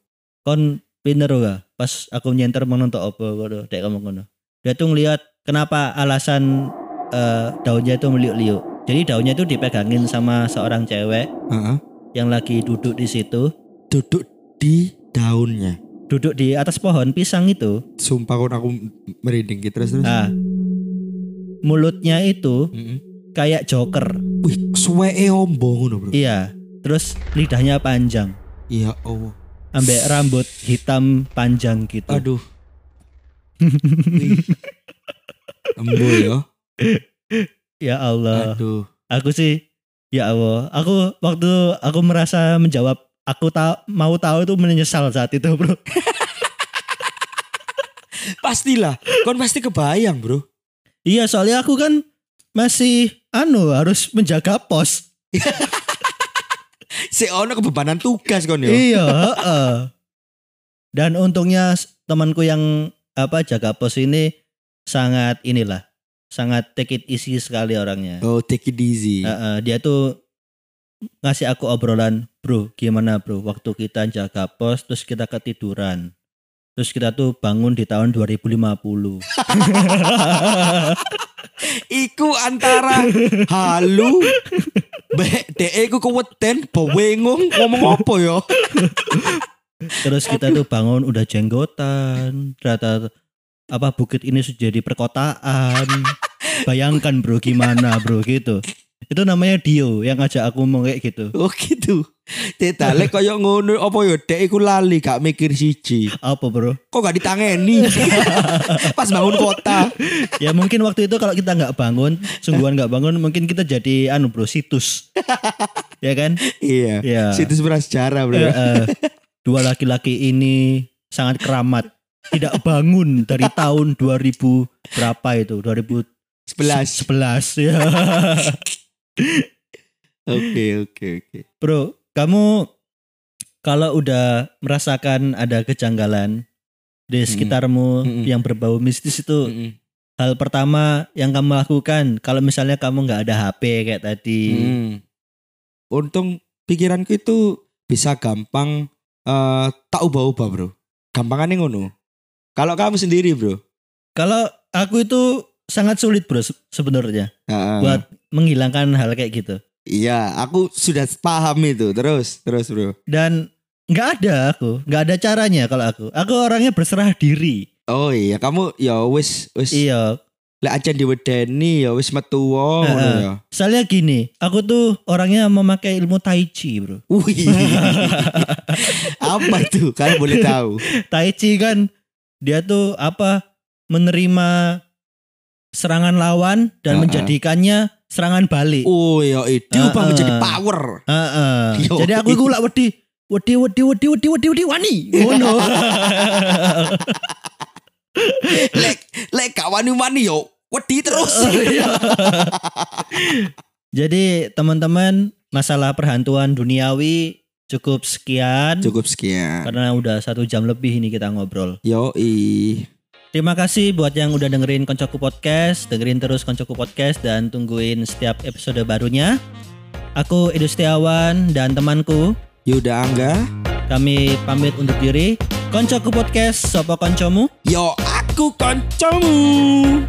kon 0.43 0.81
pinter 1.05 1.29
gak 1.29 1.68
pas 1.79 1.87
aku 2.11 2.35
nyenter 2.35 2.67
menonton 2.67 2.99
apa 2.99 3.23
kono 3.25 3.59
dek 3.65 3.79
kamu 3.79 4.03
kono 4.03 4.23
dia 4.61 4.75
tuh 4.75 4.91
ngeliat 4.91 5.23
kenapa 5.43 5.95
alasan 5.95 6.69
eh, 7.09 7.55
daunnya 7.63 7.95
itu 7.95 8.07
meliuk-liuk 8.07 8.63
jadi 8.85 9.01
daunnya 9.07 9.33
itu 9.33 9.47
dipegangin 9.47 10.05
sama 10.05 10.45
seorang 10.45 10.83
cewek 10.83 11.31
Heeh. 11.49 11.77
yang 12.13 12.27
lagi 12.27 12.61
duduk 12.61 12.93
di 12.93 13.07
situ 13.07 13.55
Duduk 13.89 14.27
di 14.59 14.91
daunnya. 15.11 15.79
duduk 16.07 16.35
di 16.35 16.53
atas 16.53 16.77
pohon 16.77 17.13
pisang 17.13 17.47
itu 17.47 17.81
Sumpah 17.97 18.37
kon 18.37 18.51
aku 18.51 18.69
merinding 19.23 19.61
gitu 19.61 19.73
terus 19.73 19.93
terus. 19.93 20.03
nah 20.03 20.27
mulutnya 21.61 22.23
itu 22.23 22.69
Mm-mm. 22.69 22.99
kayak 23.33 23.65
joker 23.65 24.19
Wih, 24.41 24.71
suweke 24.73 25.29
ombo 25.29 25.79
ngono, 25.79 25.97
Bro. 26.01 26.11
iya 26.11 26.51
terus 26.81 27.15
lidahnya 27.33 27.79
panjang 27.79 28.35
Iya, 28.67 28.93
oh. 29.01 29.33
Ambek 29.73 30.01
rambut 30.09 30.47
hitam 30.65 31.29
panjang 31.37 31.85
gitu 31.87 32.09
Aduh. 32.09 32.41
Embo 35.79 36.09
ya. 36.09 36.37
ya 37.79 37.97
Allah 38.01 38.55
Aduh. 38.57 38.87
aku 39.11 39.31
sih 39.31 39.69
ya 40.09 40.31
Allah 40.33 40.71
aku 40.73 41.13
waktu 41.21 41.51
aku 41.83 42.01
merasa 42.01 42.57
menjawab 42.57 42.97
aku 43.23 43.53
tahu 43.53 43.75
mau 43.91 44.15
tahu 44.17 44.47
itu 44.49 44.55
menyesal 44.57 45.11
saat 45.13 45.31
itu 45.35 45.49
bro 45.53 45.75
Pastilah, 48.45 49.01
kon 49.25 49.41
pasti 49.41 49.57
kebayang, 49.61 50.21
Bro. 50.21 50.45
iya 51.01 51.25
soalnya 51.25 51.65
aku 51.65 51.81
kan 51.81 52.05
masih 52.53 53.09
anu 53.33 53.73
harus 53.73 54.13
menjaga 54.13 54.61
pos 54.61 55.09
Si 57.13 57.29
ono 57.29 57.53
kebebanan 57.53 58.01
tugas 58.01 58.49
kon 58.49 58.65
yo. 58.65 58.73
iya 58.73 59.05
heeh. 59.05 59.73
dan 60.97 61.15
untungnya 61.21 61.77
temanku 62.09 62.43
yang 62.43 62.89
apa 63.13 63.45
jaga 63.45 63.77
pos 63.77 64.01
ini 64.01 64.33
sangat 64.89 65.37
inilah 65.45 65.85
sangat 66.33 66.73
take 66.73 66.97
it 66.97 67.05
easy 67.09 67.37
sekali 67.37 67.77
orangnya 67.77 68.21
Oh, 68.25 68.41
take 68.41 68.69
it 68.73 68.79
easy. 68.81 69.25
Heeh, 69.25 69.61
dia 69.65 69.77
tuh 69.81 70.17
ngasih 71.23 71.47
aku 71.47 71.71
obrolan, 71.71 72.27
bro, 72.43 72.75
gimana 72.75 73.23
bro, 73.23 73.39
waktu 73.45 73.71
kita 73.71 74.11
jaga 74.11 74.51
pos 74.51 74.83
terus 74.83 75.07
kita 75.07 75.31
ketiduran. 75.31 76.18
Terus 76.79 76.95
kita 76.95 77.11
tuh 77.11 77.35
bangun 77.35 77.75
di 77.75 77.83
tahun 77.83 78.15
2050. 78.15 78.55
Iku 81.91 82.29
antara 82.39 83.03
halu 83.51 84.23
Bek 85.11 85.59
dek 85.59 85.75
iku 85.91 85.99
keweden 85.99 86.71
bawengong 86.71 87.51
ngomong 87.51 87.99
apa 87.99 88.15
ya? 88.23 88.39
terus 90.07 90.31
kita 90.31 90.55
tuh 90.55 90.63
bangun 90.63 91.03
udah 91.03 91.27
jenggotan. 91.27 92.55
Ternyata 92.63 93.11
apa 93.67 93.89
bukit 93.91 94.23
ini 94.23 94.39
sudah 94.39 94.71
jadi 94.71 94.79
perkotaan. 94.79 95.83
Bayangkan 96.63 97.19
bro 97.19 97.43
gimana 97.43 97.99
bro 97.99 98.23
gitu. 98.23 98.63
Itu 99.09 99.25
namanya 99.25 99.57
Dio 99.57 100.05
yang 100.05 100.21
ngajak 100.21 100.53
aku 100.53 100.69
ngomong 100.69 100.85
kayak 100.85 101.01
gitu. 101.01 101.33
Oh 101.33 101.49
gitu. 101.49 102.05
Tetale 102.61 103.09
koyo 103.09 103.41
ngono 103.41 103.81
apa 103.81 104.05
ya 104.05 104.21
dek 104.21 104.53
iku 104.53 104.61
lali 104.61 105.01
gak 105.01 105.25
mikir 105.25 105.49
siji. 105.57 106.13
Apa 106.21 106.53
bro? 106.53 106.77
Kok 106.93 107.01
gak 107.01 107.17
ditangeni? 107.17 107.89
Pas 108.99 109.09
bangun 109.09 109.41
kota. 109.41 109.89
Ya 110.37 110.53
mungkin 110.53 110.85
waktu 110.85 111.09
itu 111.09 111.17
kalau 111.17 111.33
kita 111.33 111.57
nggak 111.57 111.73
bangun, 111.73 112.21
sungguhan 112.45 112.77
nggak 112.77 112.93
bangun, 112.93 113.17
mungkin 113.17 113.49
kita 113.49 113.65
jadi 113.65 114.13
anu 114.13 114.29
bro 114.29 114.45
situs. 114.45 115.09
ya 116.05 116.13
kan? 116.13 116.37
Iya. 116.61 117.01
Ya. 117.01 117.25
Situs 117.33 117.65
prasejarah, 117.65 118.29
Bro. 118.29 118.37
Eh, 118.37 118.53
eh, 118.53 118.85
dua 119.41 119.65
laki-laki 119.65 120.29
ini 120.29 120.85
sangat 121.09 121.41
keramat 121.41 121.89
tidak 122.29 122.61
bangun 122.61 123.25
dari 123.25 123.49
tahun 123.61 123.97
2000 123.97 124.37
berapa 125.01 125.29
itu 125.41 125.57
2011 125.65 126.05
11. 127.09 127.65
ya 127.65 127.81
Oke, 130.29 130.65
oke, 130.79 131.07
oke. 131.25 131.39
bro 131.57 131.81
kamu 132.13 132.69
kalau 133.59 133.97
udah 133.97 134.53
merasakan 134.61 135.33
ada 135.33 135.65
kejanggalan 135.65 136.45
di 137.09 137.25
sekitarmu 137.25 138.05
Mm-mm. 138.05 138.25
yang 138.29 138.45
berbau 138.45 138.77
mistis 138.77 139.25
itu 139.25 139.49
Mm-mm. 139.49 139.71
hal 140.21 140.37
pertama 140.37 141.09
yang 141.17 141.33
kamu 141.33 141.57
lakukan 141.57 142.21
kalau 142.21 142.45
misalnya 142.45 142.77
kamu 142.77 143.09
nggak 143.09 143.25
ada 143.25 143.35
HP 143.49 143.63
kayak 143.85 144.05
tadi 144.05 144.43
Hmm. 144.53 144.93
Untung 145.89 146.37
pikiranku 146.69 147.17
itu 147.17 147.57
bisa 147.89 148.13
gampang 148.13 148.93
eh 149.25 149.69
tak 149.89 150.05
ubah-ubah, 150.05 150.49
Bro. 150.53 150.69
Gampangannya 151.17 151.57
ngono. 151.57 151.89
Kalau 152.53 152.77
kamu 152.77 153.01
sendiri, 153.01 153.33
Bro. 153.33 153.57
kalau 154.13 154.45
aku 154.69 155.01
itu 155.01 155.21
sangat 155.65 155.97
sulit 155.97 156.25
bro 156.25 156.41
se- 156.41 156.57
sebenarnya 156.69 157.33
Heeh. 157.47 157.79
buat 157.81 158.01
menghilangkan 158.31 158.93
hal 158.95 159.13
kayak 159.13 159.33
gitu 159.35 159.57
Iya, 159.89 160.37
aku 160.37 160.69
sudah 160.69 161.09
paham 161.17 161.65
itu. 161.65 161.97
Terus, 161.97 162.45
terus, 162.45 162.69
Bro. 162.69 162.93
dan 163.09 163.49
nggak 163.89 164.21
ada 164.21 164.53
aku 164.53 164.85
nggak 164.85 165.03
ada 165.09 165.17
caranya 165.17 165.65
kalau 165.65 165.85
aku 165.89 166.07
aku 166.13 166.33
orangnya 166.37 166.77
berserah 166.77 167.09
diri 167.17 167.73
Oh 167.89 168.13
iya, 168.13 168.37
kamu 168.37 168.77
ya 168.77 169.01
wis 169.09 169.49
wis 169.57 169.73
iya 169.73 170.21
lek 170.61 170.75
aja 170.77 170.93
diwedeni 170.93 171.89
ya 171.89 171.97
wis 171.97 172.13
metu 172.13 172.53
Heeh. 172.85 173.17
ya. 173.25 173.33
soalnya 173.49 173.89
gini 173.89 174.29
aku 174.37 174.61
tuh 174.61 174.93
orangnya 175.09 175.49
memakai 175.49 175.97
ilmu 175.97 176.21
tai 176.21 176.45
chi 176.53 176.85
bro 176.85 177.01
Wih. 177.09 177.49
Apa 179.25 179.57
tuh? 179.73 179.97
Kalian 179.97 180.21
boleh 180.21 180.39
tahu. 180.45 180.77
tai 181.13 181.33
chi 181.33 181.57
kan 181.57 181.89
dia 182.39 182.61
tuh 182.61 182.93
apa 183.01 183.57
menerima 183.89 184.83
serangan 185.73 186.17
lawan 186.17 186.77
dan 186.85 186.99
Heeh. 186.99 187.03
menjadikannya 187.09 187.79
serangan 188.09 188.49
balik 188.49 188.89
Oh 188.89 189.21
ya 189.21 189.45
itu 189.45 189.77
Heeh. 189.77 189.93
apa 189.93 190.01
menjadi 190.09 190.33
power. 190.41 191.05
Heeh. 191.05 191.65
Yo. 191.87 191.95
jadi 192.01 192.25
aku 192.25 192.33
iku 192.35 192.49
lak 192.49 192.65
wedi 192.65 192.93
wedi 193.29 193.55
wedi 193.61 193.83
wedi 193.85 194.07
wedi 194.09 194.27
wedi 194.29 194.47
wedi 194.49 194.65
wani. 194.65 194.95
Ngono. 195.13 195.49
lek 198.83 198.99
lek 199.31 199.51
gak 199.55 199.69
wani-wani 199.71 200.27
yo 200.27 200.49
wedi 200.73 201.05
terus. 201.05 201.33
Jadi 203.89 204.53
teman-teman 204.53 205.33
masalah 205.49 205.97
perhantuan 205.97 206.53
duniawi 206.53 207.41
cukup 207.73 208.05
sekian. 208.05 208.81
Cukup 208.85 209.09
sekian. 209.09 209.65
Karena 209.65 209.97
udah 209.97 210.21
satu 210.21 210.45
jam 210.45 210.69
lebih 210.69 211.01
ini 211.01 211.09
kita 211.09 211.33
ngobrol. 211.33 211.81
Yo 211.81 212.13
i. 212.17 212.85
Terima 213.29 213.53
kasih 213.53 213.93
buat 213.93 214.17
yang 214.17 214.33
udah 214.33 214.49
dengerin 214.49 214.89
Koncoku 214.89 215.21
Podcast, 215.21 215.93
dengerin 215.93 216.17
terus 216.17 216.49
Koncoku 216.49 216.73
Podcast 216.73 217.21
dan 217.21 217.53
tungguin 217.53 218.01
setiap 218.09 218.41
episode 218.41 218.81
barunya. 218.89 219.37
Aku 220.17 220.49
Edu 220.49 220.65
Setiawan 220.65 221.53
dan 221.53 221.77
temanku 221.77 222.33
Yuda 222.65 223.05
Angga. 223.05 223.37
Kami 223.93 224.33
pamit 224.49 224.73
undur 224.81 224.97
diri. 224.97 225.37
Koncoku 225.69 226.09
Podcast, 226.09 226.73
sopo 226.73 226.97
koncomu? 226.97 227.53
Yo 227.69 227.93
aku 228.01 228.49
koncomu. 228.57 230.09